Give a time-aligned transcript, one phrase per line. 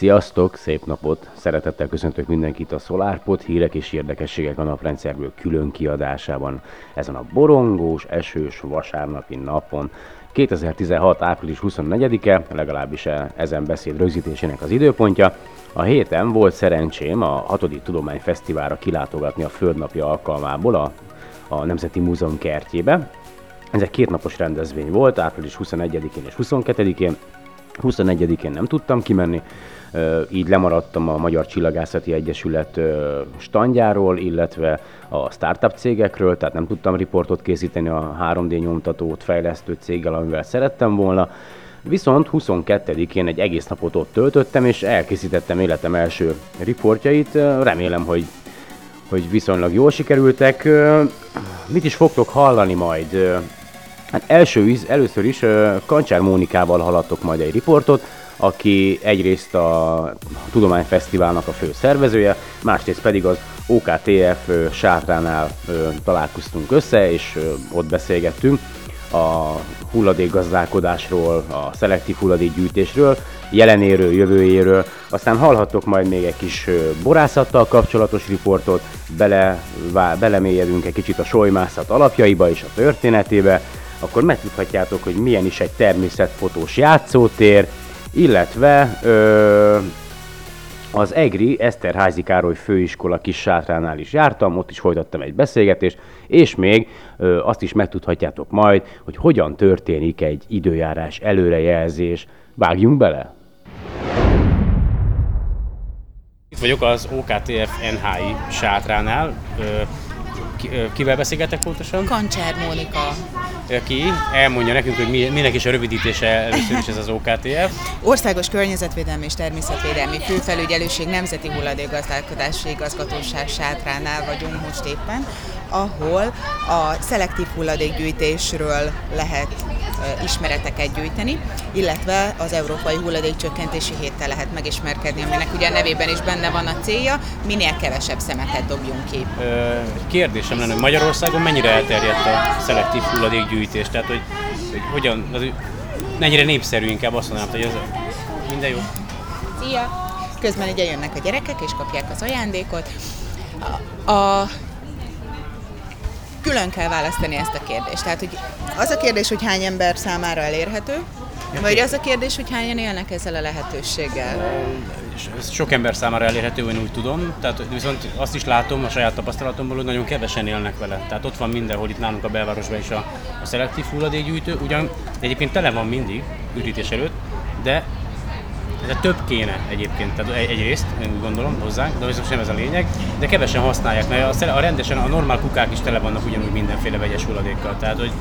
[0.00, 1.30] Sziasztok, szép napot!
[1.36, 6.60] Szeretettel köszöntök mindenkit a SolarPod hírek és érdekességek a naprendszerből külön kiadásában.
[6.94, 9.90] Ezen a borongós, esős vasárnapi napon
[10.32, 11.22] 2016.
[11.22, 15.36] április 24-e, legalábbis e- ezen beszéd rögzítésének az időpontja.
[15.72, 17.82] A héten volt szerencsém a 6.
[17.82, 20.92] Tudományfesztiválra kilátogatni a Földnapja alkalmából a,
[21.48, 23.10] a Nemzeti Múzeum kertjébe.
[23.70, 27.16] Ez egy kétnapos rendezvény volt, április 21-én és 22-én.
[27.82, 29.42] 21-én nem tudtam kimenni,
[30.28, 32.80] így lemaradtam a Magyar Csillagászati Egyesület
[33.36, 40.14] standjáról, illetve a startup cégekről, tehát nem tudtam riportot készíteni a 3D nyomtatót fejlesztő céggel,
[40.14, 41.28] amivel szerettem volna.
[41.82, 47.34] Viszont 22-én egy egész napot ott töltöttem, és elkészítettem életem első riportjait.
[47.62, 48.24] Remélem, hogy,
[49.08, 50.68] hogy viszonylag jól sikerültek.
[51.66, 53.40] Mit is fogtok hallani majd?
[54.12, 55.44] Hát első, először is
[55.86, 58.02] Kancsár Mónikával haladtok majd egy riportot,
[58.36, 60.12] aki egyrészt a
[60.52, 65.50] Tudományfesztiválnak a fő szervezője, másrészt pedig az OKTF sátránál
[66.04, 67.38] találkoztunk össze, és
[67.72, 68.60] ott beszélgettünk
[69.12, 69.56] a
[69.90, 73.16] hulladékgazdálkodásról, a szelektív hulladékgyűjtésről,
[73.50, 74.84] jelenéről, jövőjéről.
[75.08, 76.66] Aztán hallhattok majd még egy kis
[77.02, 78.82] borászattal kapcsolatos riportot,
[79.16, 79.62] bele,
[80.18, 83.60] belemélyedünk egy kicsit a solymászat alapjaiba és a történetébe,
[84.00, 87.66] akkor megtudhatjátok, hogy milyen is egy természetfotós játszótér,
[88.12, 89.78] illetve ö,
[90.92, 96.54] az EGRI Eszterházi Károly főiskola kis sátránál is jártam, ott is folytattam egy beszélgetést, és
[96.54, 102.26] még ö, azt is megtudhatjátok majd, hogy hogyan történik egy időjárás előrejelzés.
[102.54, 103.34] Vágjunk bele!
[106.48, 109.34] Itt vagyok az OKTF NHI sátránál.
[109.60, 109.82] Ö,
[110.92, 112.04] kivel beszélgetek pontosan?
[112.04, 113.08] Kancsár Mónika.
[113.76, 114.02] Aki
[114.34, 117.72] elmondja nekünk, hogy mi, minek is a rövidítése először is ez az OKTF.
[118.02, 125.26] Országos Környezetvédelmi és Természetvédelmi Főfelügyelőség Nemzeti Hulladékgazdálkodási Igazgatóság sátránál vagyunk most éppen,
[125.70, 126.34] ahol
[126.68, 129.48] a szelektív hulladékgyűjtésről lehet
[130.24, 131.40] ismereteket gyűjteni,
[131.72, 136.80] illetve az Európai Hulladékcsökkentési Héttel lehet megismerkedni, aminek ugye a nevében is benne van a
[136.80, 139.26] célja, minél kevesebb szemetet dobjunk ki.
[140.08, 143.88] Kérdésem lenne, hogy Magyarországon mennyire elterjedt a szelektív hulladékgyűjtés?
[143.88, 144.20] Tehát, hogy,
[144.70, 145.42] hogy hogyan, az,
[146.18, 147.72] mennyire népszerű inkább azt mondanám, hogy ez
[148.50, 148.78] minden jó?
[149.60, 150.08] Szia!
[150.40, 152.90] Közben ide jönnek a gyerekek és kapják az ajándékot.
[154.06, 154.48] A, a
[156.50, 158.02] külön kell választani ezt a kérdést.
[158.02, 158.38] Tehát, hogy
[158.76, 160.94] az a kérdés, hogy hány ember számára elérhető,
[161.60, 164.62] vagy az a kérdés, hogy hányan élnek ezzel a lehetőséggel?
[165.52, 167.32] Sok ember számára elérhető, én úgy tudom.
[167.40, 171.04] Tehát viszont azt is látom a saját tapasztalatomból, hogy nagyon kevesen élnek vele.
[171.08, 173.04] Tehát ott van mindenhol itt nálunk a belvárosban is a,
[173.42, 174.58] a szelektív hulladékgyűjtő.
[174.62, 174.90] Ugyan
[175.20, 176.22] egyébként tele van mindig
[176.56, 177.14] ürítés előtt,
[177.62, 177.84] de
[178.88, 182.54] ez több kéne egyébként, tehát egyrészt, én úgy gondolom hozzánk, de viszont nem ez a
[182.54, 182.86] lényeg,
[183.18, 187.24] de kevesen használják, mert a, rendesen, a normál kukák is tele vannak ugyanúgy mindenféle vegyes
[187.24, 188.12] hulladékkal, tehát hogy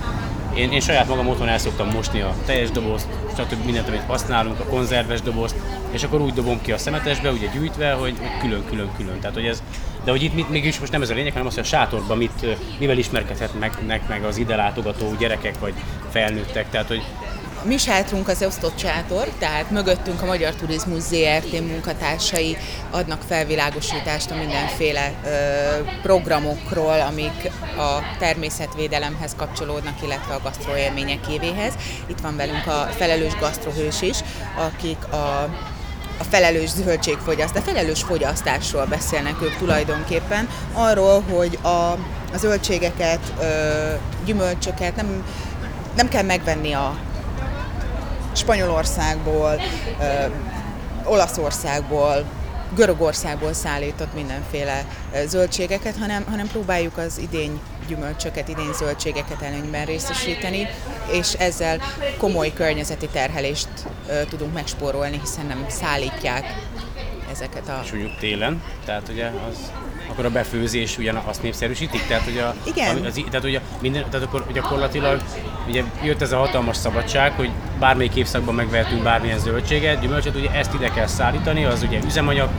[0.55, 3.65] én, én saját magam otthon el szoktam mosni a teljes dobozt, stb.
[3.65, 5.55] mindent, amit használunk, a konzerves dobozt,
[5.91, 9.19] és akkor úgy dobom ki a szemetesbe, ugye gyűjtve, hogy külön-külön-külön.
[9.19, 9.63] Tehát, hogy ez,
[10.03, 12.17] de hogy itt mit, mégis most nem ez a lényeg, hanem az, hogy a sátorban
[12.17, 12.45] mit,
[12.79, 15.73] mivel ismerkedhetnek meg az ide látogató gyerekek vagy
[16.09, 16.69] felnőttek.
[16.69, 17.03] Tehát, hogy
[17.63, 22.57] mi sátrunk az osztott sátor, tehát mögöttünk a Magyar Turizmus ZRT munkatársai
[22.91, 25.29] adnak felvilágosítást a mindenféle ö,
[26.01, 31.17] programokról, amik a természetvédelemhez kapcsolódnak, illetve a gasztroélmények.
[32.07, 34.17] Itt van velünk a felelős gasztrohős is,
[34.57, 35.49] akik a
[36.19, 43.45] a felelős zöldségfogyaszt, a felelős fogyasztásról beszélnek ők tulajdonképpen, arról, hogy a, a zöldségeket, ö,
[44.25, 45.23] gyümölcsöket nem,
[45.95, 46.97] nem kell megvenni a
[48.39, 49.61] Spanyolországból,
[51.03, 52.25] Olaszországból,
[52.75, 54.85] Görögországból szállított mindenféle
[55.25, 60.67] zöldségeket, hanem, hanem próbáljuk az idény gyümölcsöket, idény zöldségeket előnyben részesíteni,
[61.11, 61.79] és ezzel
[62.17, 63.67] komoly környezeti terhelést
[64.29, 66.45] tudunk megspórolni, hiszen nem szállítják
[67.31, 67.81] ezeket a...
[67.83, 69.71] És télen, tehát ugye az
[70.09, 72.07] akkor a befőzés ugyan azt népszerűsítik?
[72.07, 73.05] Tehát, hogy a, Igen.
[73.05, 75.21] Az, tehát, hogy a, minden, tehát akkor gyakorlatilag
[75.67, 80.73] ugye jött ez a hatalmas szabadság, hogy bármelyik évszakban megvehetünk bármilyen zöldséget, gyümölcsöt, ugye ezt
[80.73, 82.49] ide kell szállítani, az ugye üzemanyag,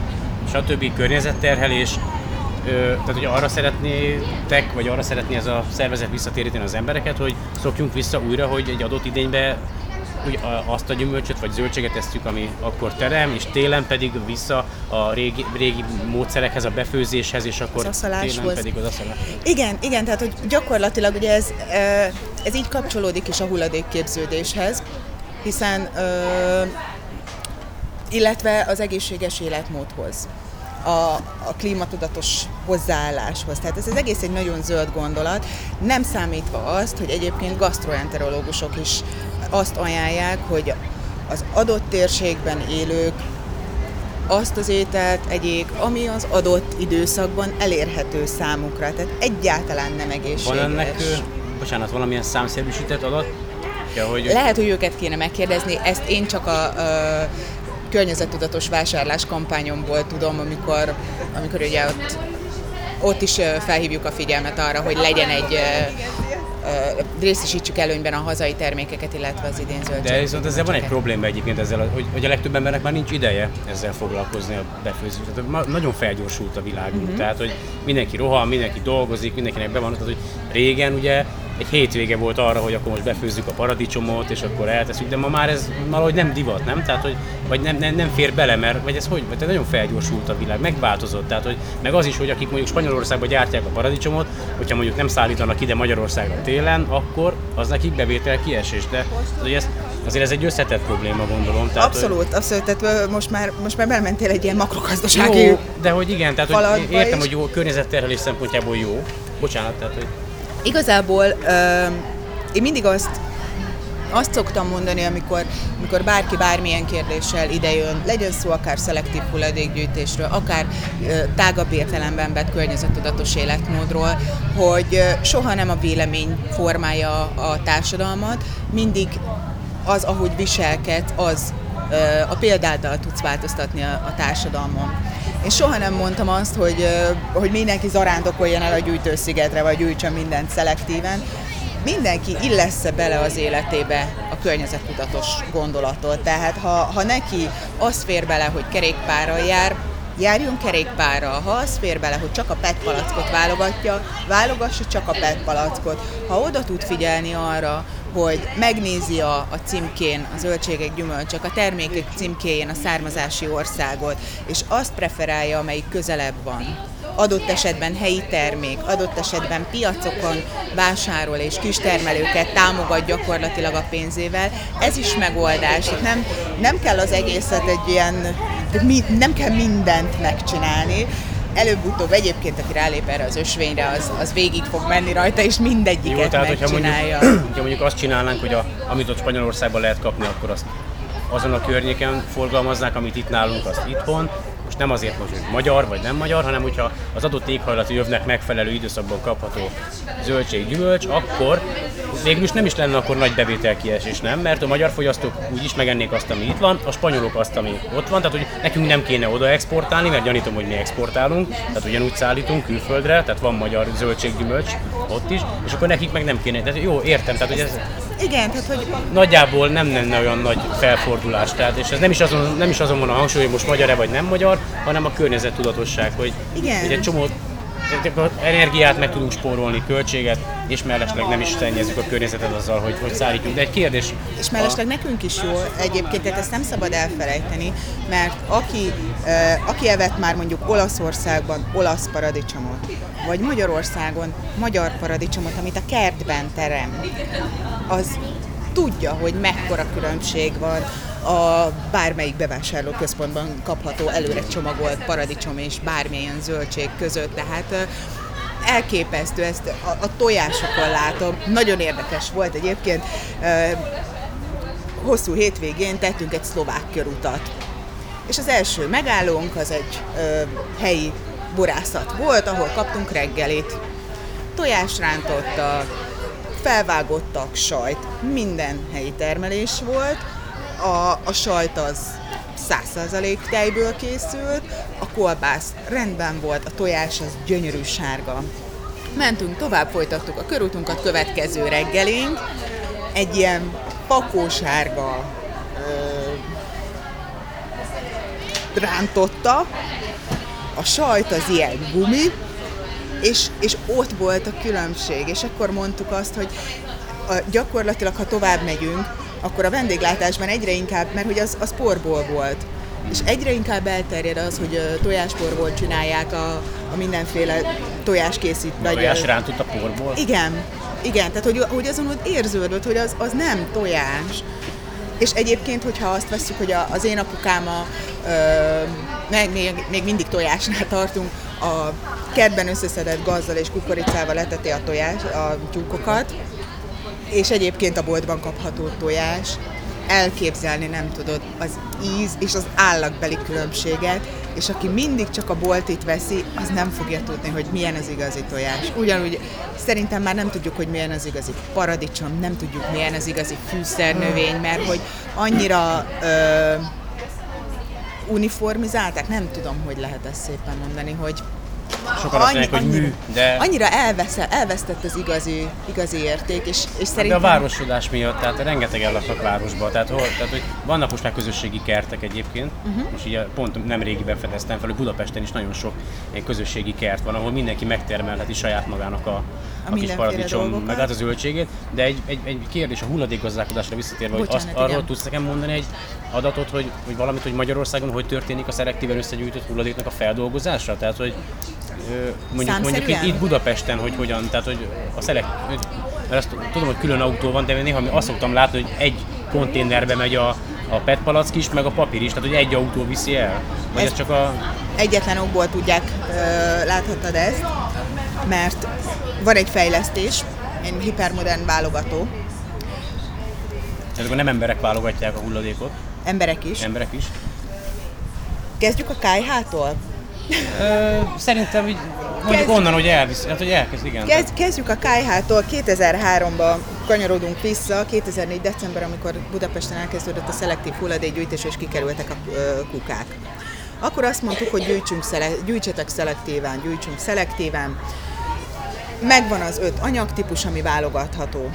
[0.51, 0.93] stb.
[0.95, 1.95] környezetterhelés,
[2.65, 7.93] tehát hogy arra szeretnétek, vagy arra szeretné ez a szervezet visszatéríteni az embereket, hogy szokjunk
[7.93, 9.57] vissza újra, hogy egy adott idénybe
[9.90, 9.90] hogy
[10.65, 15.45] azt a gyümölcsöt vagy zöldséget esztjük, ami akkor terem, és télen pedig vissza a régi,
[15.57, 19.17] régi módszerekhez, a befőzéshez, és akkor télen pedig az aszalás.
[19.43, 21.53] Igen, igen, tehát hogy gyakorlatilag ugye ez,
[22.43, 24.83] ez így kapcsolódik is a hulladékképződéshez,
[25.43, 25.89] hiszen
[28.09, 30.27] illetve az egészséges életmódhoz
[30.83, 31.15] a,
[31.47, 33.59] a klímatudatos hozzáálláshoz.
[33.59, 35.45] Tehát ez az egész egy nagyon zöld gondolat,
[35.81, 38.99] nem számítva azt, hogy egyébként gastroenterológusok is
[39.51, 40.73] azt ajánlják, hogy
[41.29, 43.13] az adott térségben élők
[44.27, 48.93] azt az ételt egyék, ami az adott időszakban elérhető számukra.
[48.93, 50.45] Tehát egyáltalán nem egészséges.
[50.45, 50.95] Van ennek,
[51.59, 53.25] bocsánat, valamilyen számszerűsített adat?
[53.95, 54.25] Ja, hogy...
[54.25, 57.27] Lehet, hogy őket kéne megkérdezni, ezt én csak a, a
[57.89, 60.93] környezettudatos vásárlás kampányomból tudom, amikor,
[61.37, 62.17] amikor ugye ott,
[63.01, 65.59] ott is felhívjuk a figyelmet arra, hogy legyen egy
[67.19, 70.11] részesítsük előnyben a hazai termékeket, illetve az idén zöldséget.
[70.11, 73.11] De viszont ezzel van egy probléma egyébként ezzel, hogy, hogy a legtöbb embernek már nincs
[73.11, 75.21] ideje ezzel foglalkozni a befőzés.
[75.35, 77.17] Tehát nagyon felgyorsult a világunk, uh-huh.
[77.17, 77.53] tehát hogy
[77.85, 80.17] mindenki rohan, mindenki dolgozik, mindenkinek be van, tehát hogy
[80.51, 81.25] régen ugye
[81.61, 85.27] egy hétvége volt arra, hogy akkor most befőzzük a paradicsomot, és akkor elteszünk, de ma
[85.27, 86.83] már ez valahogy nem divat, nem?
[86.83, 87.15] Tehát, hogy,
[87.47, 89.23] vagy nem, nem, nem fér bele, mert vagy ez hogy?
[89.29, 91.27] Vagy nagyon felgyorsult a világ, megváltozott.
[91.27, 94.27] Tehát, hogy, meg az is, hogy akik mondjuk Spanyolországban gyártják a paradicsomot,
[94.57, 98.83] hogyha mondjuk nem szállítanak ide Magyarországra télen, akkor az nekik bevétel kiesés.
[98.89, 99.05] De
[99.41, 99.69] hogy ez,
[100.05, 101.67] azért ez egy összetett probléma, gondolom.
[101.73, 102.27] Tehát, abszolút, hogy...
[102.33, 102.63] abszolút.
[102.63, 106.91] Tehát most már, most már bementél egy ilyen makrogazdasági jó, de hogy igen, tehát hogy
[106.91, 107.23] értem, is.
[107.23, 109.03] hogy jó, környezetterhelés szempontjából jó.
[109.39, 110.05] Bocsánat, tehát hogy
[110.63, 111.93] Igazából uh,
[112.53, 113.19] én mindig azt
[114.13, 115.45] azt szoktam mondani, amikor,
[115.77, 122.51] amikor bárki bármilyen kérdéssel idejön, legyen szó akár szelektív hulladékgyűjtésről, akár uh, tágabb értelemben vett
[122.51, 124.17] környezettudatos életmódról,
[124.55, 129.07] hogy uh, soha nem a vélemény formálja a társadalmat, mindig
[129.85, 131.53] az, ahogy viselkedsz, az
[131.89, 134.93] uh, a példáddal tudsz változtatni a, a társadalmon.
[135.43, 136.87] Én soha nem mondtam azt, hogy,
[137.33, 141.23] hogy mindenki zarándokoljon el a gyűjtőszigetre, vagy gyűjtsön mindent szelektíven.
[141.83, 146.19] Mindenki illesz bele az életébe a környezettudatos gondolatot.
[146.19, 149.75] Tehát ha, ha neki az fér bele, hogy kerékpárral jár,
[150.19, 151.29] járjon kerékpárra.
[151.29, 156.25] Ha az fér bele, hogy csak a PET palackot válogatja, válogassa csak a PET palackot.
[156.27, 162.05] Ha oda tud figyelni arra, hogy megnézi a, a címkén, a zöldségek, gyümölcsök, a termékek
[162.15, 164.15] címkéjén a származási országot,
[164.45, 166.89] és azt preferálja, amelyik közelebb van.
[167.15, 170.43] Adott esetben helyi termék, adott esetben piacokon
[170.75, 174.51] vásárol és kistermelőket támogat gyakorlatilag a pénzével.
[174.79, 175.89] Ez is megoldás.
[176.01, 176.25] Nem,
[176.61, 178.35] nem kell az egészet egy ilyen,
[179.17, 181.07] nem kell mindent megcsinálni,
[181.53, 186.19] előbb-utóbb egyébként, aki rálép erre az ösvényre, az, az végig fog menni rajta, és mindegyiket
[186.19, 187.17] Jó, tehát, megcsinálja.
[187.17, 190.65] Hogyha mondjuk, hogyha mondjuk azt csinálnánk, hogy a, amit ott Spanyolországban lehet kapni, akkor azt
[191.29, 194.29] azon a környéken forgalmaznák, amit itt nálunk, azt itthon,
[194.81, 199.21] nem azért, hogy magyar vagy nem magyar, hanem hogyha az adott éghajlati övnek megfelelő időszakban
[199.21, 199.69] kapható
[200.23, 201.61] zöldség, gyümölcs, akkor
[202.23, 204.39] végül is nem is lenne akkor nagy bevételkiesés, nem?
[204.39, 207.79] Mert a magyar fogyasztók úgy is megennék azt, ami itt van, a spanyolok azt, ami
[207.95, 211.85] ott van, tehát hogy nekünk nem kéne oda exportálni, mert gyanítom, hogy mi exportálunk, tehát
[211.85, 214.71] ugyanúgy szállítunk külföldre, tehát van magyar zöldséggyümölcs
[215.09, 216.61] ott is, és akkor nekik meg nem kéne.
[216.61, 217.79] Tehát jó, értem, tehát hogy ez
[218.23, 218.93] igen, tehát hogy...
[219.13, 222.99] Nagyjából nem lenne olyan nagy felfordulás, tehát, és ez nem is azon, nem is azon
[222.99, 226.79] van a hangsúly, hogy most magyar-e vagy nem magyar, hanem a környezettudatosság, hogy, Igen.
[226.81, 227.27] hogy egy csomó
[228.43, 233.13] energiát meg tudunk spórolni, költséget, és mellesleg nem is szennyezünk a környezetet azzal, hogy, hogy
[233.13, 233.53] szállítjuk.
[233.53, 234.13] De egy kérdés...
[234.39, 234.89] És mellesleg a...
[234.89, 237.73] nekünk is jó egyébként, tehát ezt nem szabad elfelejteni,
[238.09, 238.93] mert aki,
[239.67, 242.87] aki evett már mondjuk Olaszországban olasz paradicsomot,
[243.27, 247.01] vagy Magyarországon magyar paradicsomot, amit a kertben terem,
[247.87, 248.19] az
[248.73, 250.81] tudja, hogy mekkora különbség van
[251.23, 257.35] a bármelyik bevásárlóközpontban kapható előre csomagolt paradicsom és bármilyen zöldség között.
[257.35, 257.87] Tehát
[258.65, 261.37] elképesztő, ezt a, a tojásokon látom.
[261.47, 263.03] Nagyon érdekes volt egyébként.
[265.03, 267.51] Hosszú hétvégén tettünk egy szlovák körutat.
[268.27, 270.41] És az első megállónk az egy ö,
[270.79, 271.11] helyi
[271.55, 273.77] borászat volt, ahol kaptunk reggelit.
[274.55, 275.85] Tojásrántotta,
[276.61, 277.97] felvágottak sajt,
[278.33, 280.17] minden helyi termelés volt,
[280.81, 281.97] a, a sajt az
[282.69, 284.61] 100% tejből készült,
[284.99, 288.43] a kolbász rendben volt, a tojás az gyönyörű sárga.
[289.17, 292.39] Mentünk tovább, folytattuk a körútunkat, következő reggelink,
[293.13, 293.73] egy ilyen
[294.07, 295.25] pakósárga
[298.73, 299.65] rántotta,
[300.75, 302.31] a sajt az ilyen gumi,
[303.21, 306.49] és, és ott volt a különbség, és akkor mondtuk azt, hogy
[307.29, 309.07] a, gyakorlatilag, ha tovább megyünk,
[309.41, 312.65] akkor a vendéglátásban egyre inkább, mert hogy az, az porból volt,
[313.11, 316.51] és egyre inkább elterjed az, hogy tojásporból csinálják a,
[316.93, 317.61] a mindenféle
[318.03, 318.73] tojáskészít.
[318.81, 320.13] Vagy tojás rántott a porból?
[320.15, 320.63] Igen,
[321.01, 324.43] igen, tehát hogy, hogy azon ott érződött, hogy az, az nem tojás.
[325.17, 327.85] és egyébként, hogyha azt veszük, hogy a, az én apukám a,
[328.27, 328.31] ö,
[329.29, 331.29] meg még, még mindig tojásnál tartunk,
[331.61, 331.93] a
[332.33, 336.33] kertben összeszedett gazdal és kukoricával leteti a tojás, a tyúkokat,
[337.31, 339.49] és egyébként a boltban kapható tojás,
[340.07, 341.69] elképzelni nem tudod az
[342.03, 344.19] íz és az állagbeli különbséget,
[344.55, 348.43] és aki mindig csak a boltit veszi, az nem fogja tudni, hogy milyen az igazi
[348.49, 348.91] tojás.
[348.97, 349.39] Ugyanúgy
[349.85, 354.55] szerintem már nem tudjuk, hogy milyen az igazi paradicsom, nem tudjuk, milyen az igazi fűszernövény,
[354.61, 354.99] mert hogy
[355.35, 356.73] annyira ö,
[358.27, 361.43] uniformizálták, nem tudom, hogy lehet ezt szépen mondani, hogy
[362.21, 363.57] Sokan azt mondják, hogy mű, de...
[363.59, 367.39] Annyira elveszel, elvesztett az igazi, igazi érték, és, és De szerintem...
[367.39, 371.81] a városodás miatt, tehát rengeteg laknak városban, tehát, hol, tehát hogy vannak most már közösségi
[371.85, 373.11] kertek egyébként, uh-huh.
[373.15, 375.93] és így pont nem régiben fedeztem fel, hogy Budapesten is nagyon sok
[376.31, 379.43] ilyen közösségi kert van, ahol mindenki megtermelheti saját magának a,
[379.85, 380.85] a, a kis paradicsom, dolgokat.
[380.85, 384.89] meg hát a zöldségét, de egy, egy, egy kérdés a hulladékgazdálkodásra visszatérve, hogy Bocsánat, azt,
[384.89, 385.85] arról tudsz nekem mondani egy
[386.31, 390.97] adatot, hogy, hogy valamit, hogy Magyarországon hogy történik a szelektíven összegyűjtött hulladéknak a feldolgozása?
[390.97, 391.33] Tehát, hogy
[392.53, 395.45] mondjuk, mondjuk itt, itt Budapesten, hogy hogyan, tehát hogy a szelek,
[396.29, 399.15] mert azt tudom, hogy külön autó van, de néha azt szoktam látni, hogy egy
[399.51, 400.55] konténerbe megy a,
[400.89, 403.61] a PET palack is, meg a papír is, tehát hogy egy autó viszi el.
[403.93, 404.53] Vagy ez, Ez- csak a...
[404.95, 406.33] egyetlen okból tudják, ö,
[406.85, 407.65] láthattad ezt,
[408.47, 408.87] mert
[409.43, 410.43] van egy fejlesztés,
[410.83, 412.27] egy hipermodern válogató,
[414.11, 415.91] Tehát akkor nem emberek válogatják a hulladékot,
[416.23, 416.81] emberek is.
[416.81, 417.23] emberek is.
[418.77, 419.95] Kezdjük a KH-tól?
[420.79, 422.77] Ö, szerintem így mondjuk Kezdjük.
[422.77, 424.25] onnan, hogy elvisz, hát hogy elkezd, igen.
[424.25, 428.61] Kezd, kezdjük a KH-tól, 2003-ba kanyarodunk vissza, 2004.
[428.61, 432.35] december, amikor Budapesten elkezdődött a szelektív hulladékgyűjtés, és kikerültek a
[432.91, 433.25] kukák.
[433.99, 437.99] Akkor azt mondtuk, hogy gyűjtsünk szele, gyűjtsetek szelektíven, gyűjtsünk szelektíven.
[439.27, 441.69] Megvan az öt anyagtípus, ami válogatható.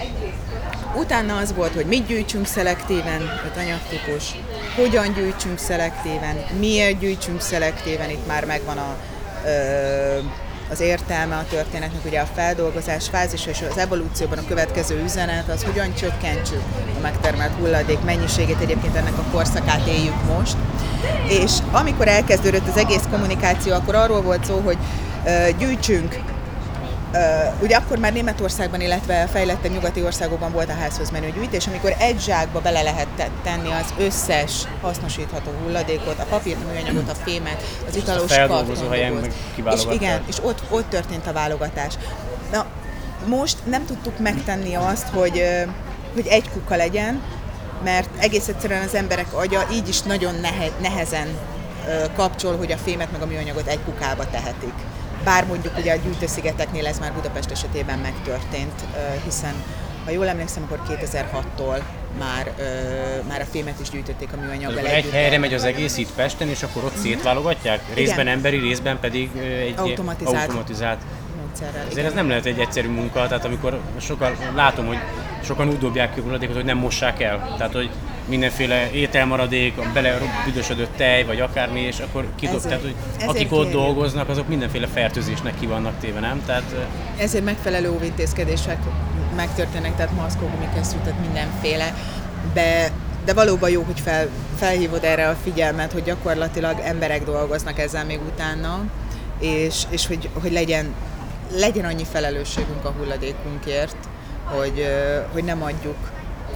[0.96, 4.34] Utána az volt, hogy mit gyűjtsünk szelektíven, öt anyagtípus,
[4.76, 8.96] hogyan gyűjtsünk szelektíven, miért gyűjtsünk szelektíven, itt már megvan a,
[9.46, 10.18] ö,
[10.70, 15.62] az értelme a történetnek, ugye a feldolgozás fázisa és az evolúcióban a következő üzenet az,
[15.62, 16.62] hogyan csökkentsük
[16.98, 20.56] a megtermelt hulladék mennyiségét, egyébként ennek a korszakát éljük most.
[21.28, 24.78] És amikor elkezdődött az egész kommunikáció, akkor arról volt szó, hogy
[25.26, 26.18] ö, gyűjtsünk
[27.62, 32.20] ugye akkor már Németországban, illetve fejlettebb nyugati országokban volt a házhoz menő gyűjtés, amikor egy
[32.20, 37.62] zsákba bele lehet te- tenni az összes hasznosítható hulladékot, a papírt, a műanyagot, a fémet,
[37.88, 38.80] az italos kartondobozt.
[39.74, 41.94] És igen, és ott, ott történt a válogatás.
[42.52, 42.66] Na,
[43.26, 45.42] most nem tudtuk megtenni azt, hogy,
[46.14, 47.22] hogy egy kuka legyen,
[47.84, 51.26] mert egész egyszerűen az emberek agya így is nagyon nehe, nehezen
[52.16, 54.72] kapcsol, hogy a fémet meg a műanyagot egy kukába tehetik.
[55.26, 58.84] Bár mondjuk ugye a gyűjtőszigeteknél ez már Budapest esetében megtörtént,
[59.24, 59.54] hiszen
[60.04, 61.82] ha jól emlékszem, akkor 2006-tól
[62.18, 62.62] már, ö,
[63.28, 65.12] már a fémet is gyűjtötték a műanyaggal egy együtt.
[65.12, 67.80] helyre megy az egész itt Pesten, és akkor ott szétválogatják?
[67.94, 68.36] Részben Igen.
[68.36, 70.36] emberi, részben pedig egy Automatizált.
[70.48, 71.00] automatizált.
[71.40, 71.74] módszerrel.
[71.80, 72.04] Ezért igen.
[72.06, 74.98] ez nem lehet egy egyszerű munka, tehát amikor sokan, látom, hogy
[75.44, 77.54] sokan úgy dobják ki a hulladékot, hogy nem mossák el.
[77.58, 77.90] Tehát, hogy
[78.26, 82.94] mindenféle ételmaradék, a bele büdösödött tej, vagy akármi, és akkor kidob, tehát, hogy
[83.26, 83.80] akik ott kérjük.
[83.80, 86.42] dolgoznak, azok mindenféle fertőzésnek ki vannak téve, nem?
[86.46, 86.74] Tehát
[87.18, 88.78] ezért megfelelő óvintézkedések
[89.36, 91.94] megtörténnek, tehát maszkok, gumikesztyű, tehát mindenféle,
[92.54, 92.90] de,
[93.24, 98.20] de valóban jó, hogy fel, felhívod erre a figyelmet, hogy gyakorlatilag emberek dolgoznak ezzel még
[98.32, 98.84] utána,
[99.40, 100.94] és, és hogy, hogy legyen,
[101.56, 103.96] legyen annyi felelősségünk a hulladékunkért,
[104.44, 104.86] hogy,
[105.32, 105.96] hogy nem adjuk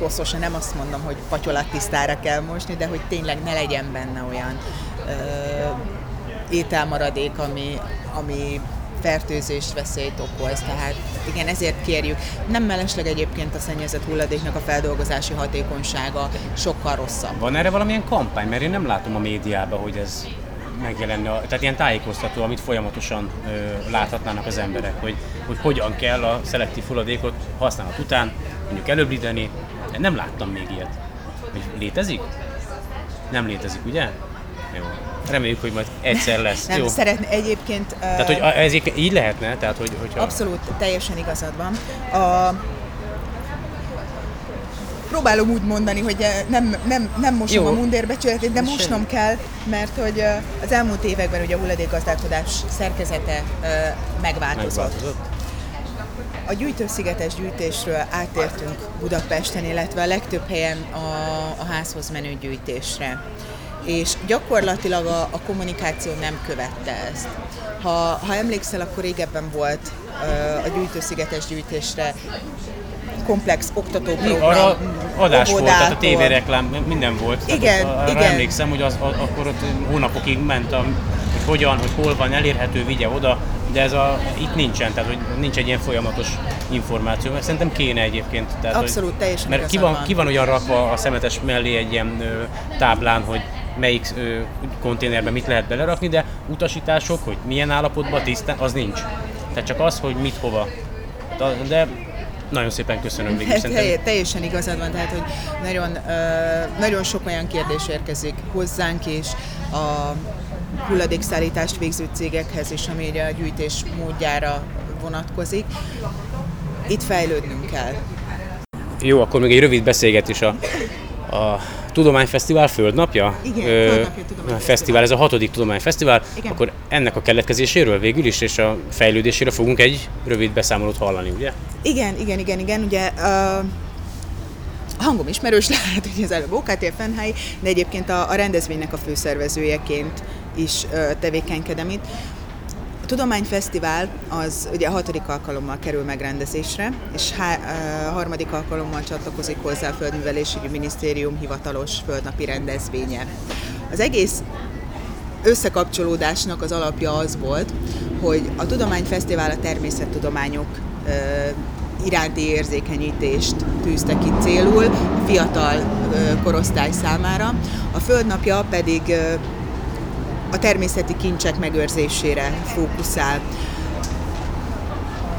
[0.00, 4.59] koszosan, nem azt mondom, hogy patyolattisztára kell mosni, de hogy tényleg ne legyen benne olyan
[5.07, 5.12] ö,
[6.50, 7.78] ételmaradék, ami,
[8.14, 8.61] ami
[9.02, 10.61] fertőzést, veszélyt okoz.
[10.61, 10.95] Tehát
[11.33, 12.16] igen, ezért kérjük.
[12.50, 17.38] Nem mellesleg egyébként a szennyezett hulladéknak a feldolgozási hatékonysága sokkal rosszabb.
[17.38, 18.49] van erre valamilyen kampány?
[18.49, 20.26] Mert én nem látom a médiában, hogy ez
[20.83, 25.14] megjelenne, tehát ilyen tájékoztató, amit folyamatosan ö, láthatnának az emberek, hogy,
[25.47, 28.33] hogy hogyan kell a szelektív hulladékot használat után
[28.64, 29.50] mondjuk előbbíteni.
[29.99, 30.99] Nem láttam még ilyet.
[31.78, 32.20] Létezik?
[33.30, 34.11] Nem létezik, ugye?
[34.76, 34.82] Jó.
[35.30, 36.66] Reméljük, hogy majd egyszer lesz.
[36.66, 36.88] Nem, Jó.
[36.88, 37.97] szeretne egyébként...
[38.00, 39.56] Tehát, hogy ez így lehetne?
[39.56, 40.20] Tehát, hogy, hogyha...
[40.20, 41.75] Abszolút, teljesen igazad van.
[42.23, 42.54] A...
[45.09, 47.70] Próbálom úgy mondani, hogy nem, nem, nem mosom Jó.
[47.70, 50.25] a mundérbecsületét, de mosnom kell, mert hogy
[50.64, 53.42] az elmúlt években ugye a hulladékgazdálkodás szerkezete
[54.23, 54.76] megváltozott.
[54.76, 55.30] megváltozott.
[56.50, 60.97] A gyűjtőszigetes gyűjtésről átértünk Budapesten, illetve a legtöbb helyen a,
[61.61, 63.23] a házhoz menő gyűjtésre.
[63.85, 67.28] És gyakorlatilag a, a kommunikáció nem követte ezt.
[67.83, 69.92] Ha, ha emlékszel, akkor régebben volt
[70.64, 72.14] a gyűjtőszigetes gyűjtésre
[73.26, 74.42] komplex oktatóprogram.
[74.42, 74.78] Arra,
[75.16, 77.42] adás volt, tehát a tévéreklám, minden volt.
[77.47, 78.23] Igen, ott, arra igen.
[78.23, 82.85] emlékszem, hogy az, a, akkor ott hónapokig ment, a, hogy hogyan, hogy hol van elérhető,
[82.85, 83.38] vigye oda,
[83.73, 86.29] de ez a, itt nincsen, tehát hogy nincs egy ilyen folyamatos
[86.71, 88.50] információ, mert szerintem kéne egyébként.
[88.61, 90.03] Tehát, Abszolút, hogy, teljesen Mert ki van, van.
[90.03, 92.43] ki van olyan rakva a szemetes mellé egy ilyen ö,
[92.79, 93.41] táblán, hogy
[93.79, 94.39] melyik ö,
[94.81, 99.00] konténerbe mit lehet belerakni, de utasítások, hogy milyen állapotban tisztán, az nincs.
[99.53, 100.67] Tehát csak az, hogy mit hova.
[101.69, 101.87] De,
[102.50, 103.53] nagyon szépen köszönöm végül.
[103.53, 105.23] Hát, Szerintem telj- teljesen igazad van, tehát hogy
[105.62, 105.99] nagyon,
[106.81, 109.27] nagyon sok olyan kérdés érkezik hozzánk is
[109.73, 110.15] a
[110.89, 114.63] hulladékszállítást végző cégekhez is, ami a gyűjtés módjára
[115.01, 115.65] vonatkozik.
[116.89, 117.95] Itt fejlődnünk kell.
[119.03, 120.49] Jó, akkor még egy rövid beszélgetés a,
[121.37, 121.61] a
[121.93, 123.39] Tudományfesztivál Földnapja.
[123.43, 124.61] Igen, Ö, Földnapja Tudományfesztivál.
[124.61, 126.23] Fesztivál, ez a hatodik Tudományfesztivál.
[126.35, 126.53] Igen.
[126.53, 131.53] Akkor ennek a keletkezéséről végül is, és a fejlődéséről fogunk egy rövid beszámolót hallani, ugye?
[131.83, 133.65] Igen, igen, igen, igen, ugye uh,
[134.99, 138.97] a hangom ismerős lehet, hogy az előbb OKT Fenhely, de egyébként a, a rendezvénynek a
[138.97, 140.23] főszervezőjeként
[140.54, 140.87] is
[141.21, 142.04] tevékenykedem itt.
[143.02, 147.59] A Tudományfesztivál az ugye a hatodik alkalommal kerül megrendezésre, és há,
[148.12, 153.26] harmadik alkalommal csatlakozik hozzá a Földművelésügyi Minisztérium hivatalos földnapi rendezvénye.
[153.92, 154.42] Az egész
[155.42, 157.73] összekapcsolódásnak az alapja az volt,
[158.21, 160.66] hogy a Tudományfesztivál a természettudományok
[162.04, 164.85] iránti érzékenyítést tűzte ki célul
[165.26, 165.76] fiatal
[166.42, 167.54] korosztály számára,
[167.92, 169.02] a Földnapja pedig
[170.52, 173.40] a természeti kincsek megőrzésére fókuszál.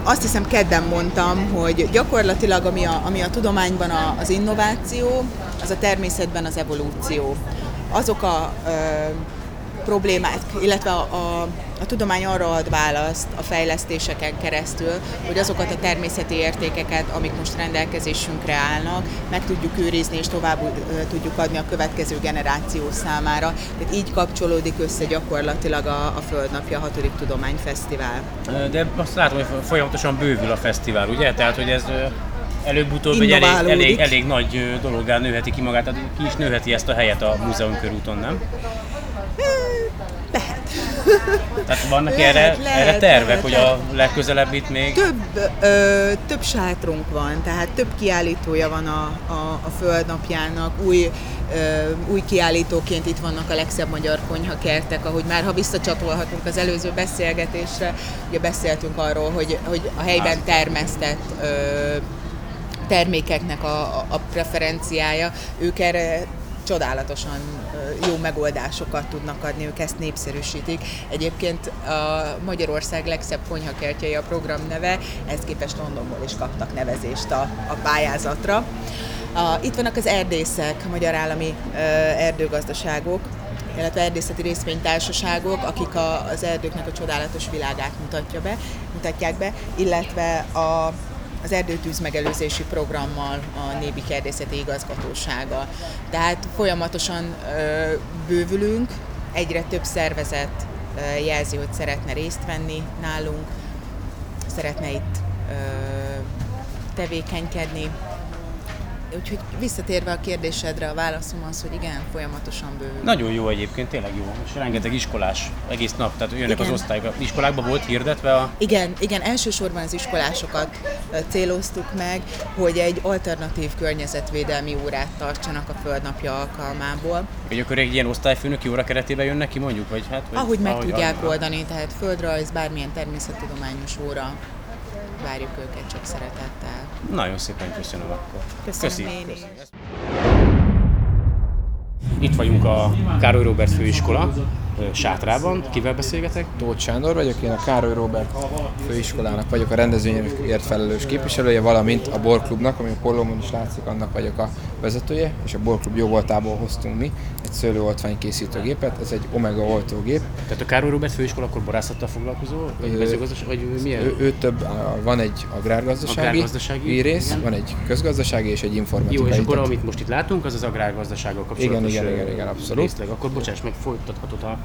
[0.04, 5.26] Azt hiszem kedden mondtam, hogy gyakorlatilag ami a, ami a tudományban a, az innováció,
[5.64, 7.36] az a természetben az evolúció.
[7.92, 8.70] Azok a ö,
[9.84, 11.48] problémák, illetve a, a,
[11.82, 14.94] a tudomány arra ad választ a fejlesztéseken keresztül,
[15.26, 20.60] hogy azokat a természeti értékeket, amik most rendelkezésünkre állnak, meg tudjuk őrizni és tovább
[21.10, 23.54] tudjuk adni a következő generáció számára.
[23.78, 28.22] Tehát így kapcsolódik össze gyakorlatilag a, a Földnapja, a hatodik tudományfesztivál.
[28.72, 31.34] De azt látom, hogy folyamatosan bővül a fesztivál, ugye?
[31.34, 31.84] Tehát, hogy ez
[32.64, 36.88] előbb-utóbb egy elég, elég, elég nagy dologgá nőheti ki magát, tehát ki is nőheti ezt
[36.88, 38.42] a helyet a múzeum körúton, nem?
[41.66, 43.68] Tehát vannak Lehet, erre, lehet, erre tervek, lehet, hogy lehet.
[43.68, 44.94] a legközelebb itt még...
[44.94, 51.12] Több, ö, több sátrunk van, tehát több kiállítója van a, a, a Földnapjának, új,
[51.54, 51.58] ö,
[52.12, 57.94] új kiállítóként itt vannak a legszebb magyar konyhakertek, ahogy már ha visszacsatolhatunk az előző beszélgetésre,
[58.30, 61.96] ugye beszéltünk arról, hogy, hogy a helyben termesztett ö,
[62.88, 66.26] termékeknek a, a- preferenciája, ők erre
[66.68, 67.40] csodálatosan
[68.08, 70.82] jó megoldásokat tudnak adni, ők ezt népszerűsítik.
[71.10, 77.42] Egyébként a Magyarország legszebb konyhakertjei a program neve, ehhez képest Londonból is kaptak nevezést a,
[77.68, 78.66] a pályázatra.
[79.34, 81.78] A, itt vannak az erdészek, Magyar Állami ö,
[82.18, 83.22] Erdőgazdaságok,
[83.78, 88.58] illetve erdészeti részvénytársaságok, akik a, az erdőknek a csodálatos világát mutatja be,
[88.94, 90.94] mutatják be, illetve a,
[91.44, 95.68] az erdőtűz megelőzési programmal a Nébi Erdészeti Igazgatósága.
[96.10, 97.36] Tehát folyamatosan
[98.28, 98.90] bővülünk,
[99.34, 100.68] egyre több szervezet
[101.26, 103.48] jelzi, hogy szeretne részt venni nálunk,
[104.56, 105.18] szeretne itt
[106.96, 107.90] tevékenykedni.
[109.16, 113.04] Úgyhogy visszatérve a kérdésedre, a válaszom az, hogy igen, folyamatosan bővül.
[113.04, 114.34] Nagyon jó egyébként, tényleg jó.
[114.46, 116.66] És rengeteg iskolás egész nap, tehát jönnek Igen.
[116.66, 117.14] az osztályba.
[117.18, 118.50] Iskolákban volt hirdetve a...
[118.58, 120.78] Igen, igen, elsősorban az iskolásokat
[121.30, 122.22] céloztuk meg,
[122.56, 127.28] hogy egy alternatív környezetvédelmi órát tartsanak a Földnapja alkalmából.
[127.48, 129.90] Hogy akkor egy ilyen osztályfőnöki óra keretében jönnek ki mondjuk?
[129.90, 134.34] Vagy hát, vagy, Ahogy meg tudják ahogy- oldani, tehát földrajz, bármilyen természettudományos óra,
[135.24, 136.88] várjuk őket csak szeretettel.
[137.12, 138.42] Nagyon szépen köszönöm akkor.
[138.66, 139.04] Köszönöm Köszi.
[139.04, 139.40] én is.
[142.20, 144.34] Itt vagyunk a Károly Robert főiskola
[144.92, 145.64] sátrában.
[145.72, 146.46] Kivel beszélgetek?
[146.58, 148.30] Tóth Sándor vagyok, én a Károly Róbert
[148.88, 154.14] főiskolának vagyok a rendezvényért felelős képviselője, valamint a Borklubnak, ami a pollómon is látszik, annak
[154.14, 154.50] vagyok a
[154.82, 157.12] vezetője, és a Borklub jó voltából hoztunk mi
[157.52, 160.22] egy szőlőoltvány készítőgépet, ez egy Omega oltógép.
[160.44, 162.66] Tehát a Károly Robert főiskola akkor borászattal foglalkozó?
[162.80, 163.48] Vagy mezőgazdaság?
[163.48, 164.02] Vagy milyen?
[164.04, 164.68] Ő, ő több,
[165.04, 167.42] van egy agrárgazdasági, Agrárgazdasági, rész, igen.
[167.42, 169.26] van egy közgazdasági és egy informatikai.
[169.26, 172.34] Jó, és akkor tehát- amit most itt látunk, az az agrárgazdasággal kapcsolatos Igen, igen, igen,
[172.34, 172.84] igen, abszolút.
[172.84, 173.08] részleg.
[173.08, 174.58] Akkor bocsáss meg, folytathatod a...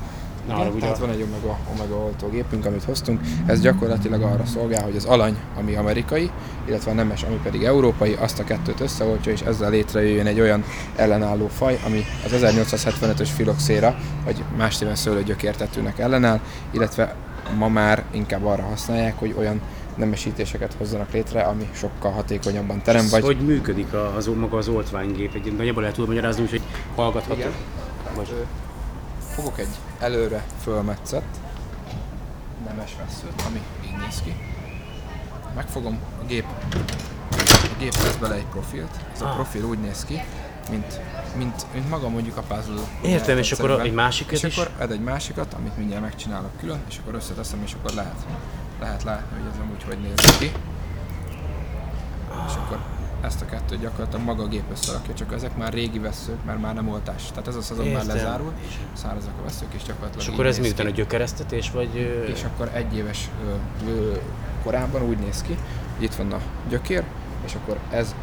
[0.46, 3.20] Na, arra, Igen, ugye tehát a- van egy Omega, Omega oltógépünk, amit hoztunk.
[3.46, 6.30] Ez gyakorlatilag arra szolgál, hogy az alany, ami amerikai,
[6.64, 10.64] illetve a nemes, ami pedig európai, azt a kettőt összeoltja, és ezzel létrejöjjön egy olyan
[10.96, 17.14] ellenálló faj, ami az 1875-ös filoxéra, vagy más néven szőlőgyökértetőnek ellenáll, illetve
[17.58, 19.60] ma már inkább arra használják, hogy olyan
[19.96, 25.34] nemesítéseket hozzanak létre, ami sokkal hatékonyabban terem, Ez vagy Hogy működik az, maga az oltványgép?
[25.34, 26.60] Egy, nagyjából el tudom magyarázni, hogy
[26.94, 27.34] hallgatható.
[27.40, 27.50] Igen.
[28.16, 28.20] Ö,
[29.36, 29.68] fogok egy
[29.98, 31.36] előre fölmetszett
[32.68, 34.34] nemes veszőt, ami így néz ki.
[35.54, 36.44] Megfogom a gép,
[37.30, 39.34] a gép tesz bele egy profilt, ez a Ah.
[39.34, 40.22] profil úgy néz ki,
[40.70, 41.00] mint,
[41.36, 42.80] mint, mint maga mondjuk a puzzle.
[43.02, 44.56] Értem, és akkor egy másikat és is?
[44.56, 48.26] akkor ed egy másikat, amit mindjárt megcsinálok külön, és akkor összeteszem, és akkor lehet,
[48.80, 50.52] lehet látni, hogy ez amúgy hogy néz ki.
[52.48, 52.78] És akkor
[53.26, 56.74] ezt a kettőt gyakorlatilag maga a gép összerakja, csak ezek már régi veszők, mert már
[56.74, 57.22] nem oltás.
[57.30, 58.52] Tehát ez a szezon már lezárul,
[58.92, 60.94] szárazak a veszők, és gyakorlatilag És akkor ez miután a ki.
[60.94, 61.94] gyökeresztetés, vagy...
[62.28, 64.12] És akkor egy éves ö, ö,
[64.62, 65.56] korában úgy néz ki,
[65.94, 67.02] hogy itt van a gyökér,
[67.44, 68.14] és akkor ez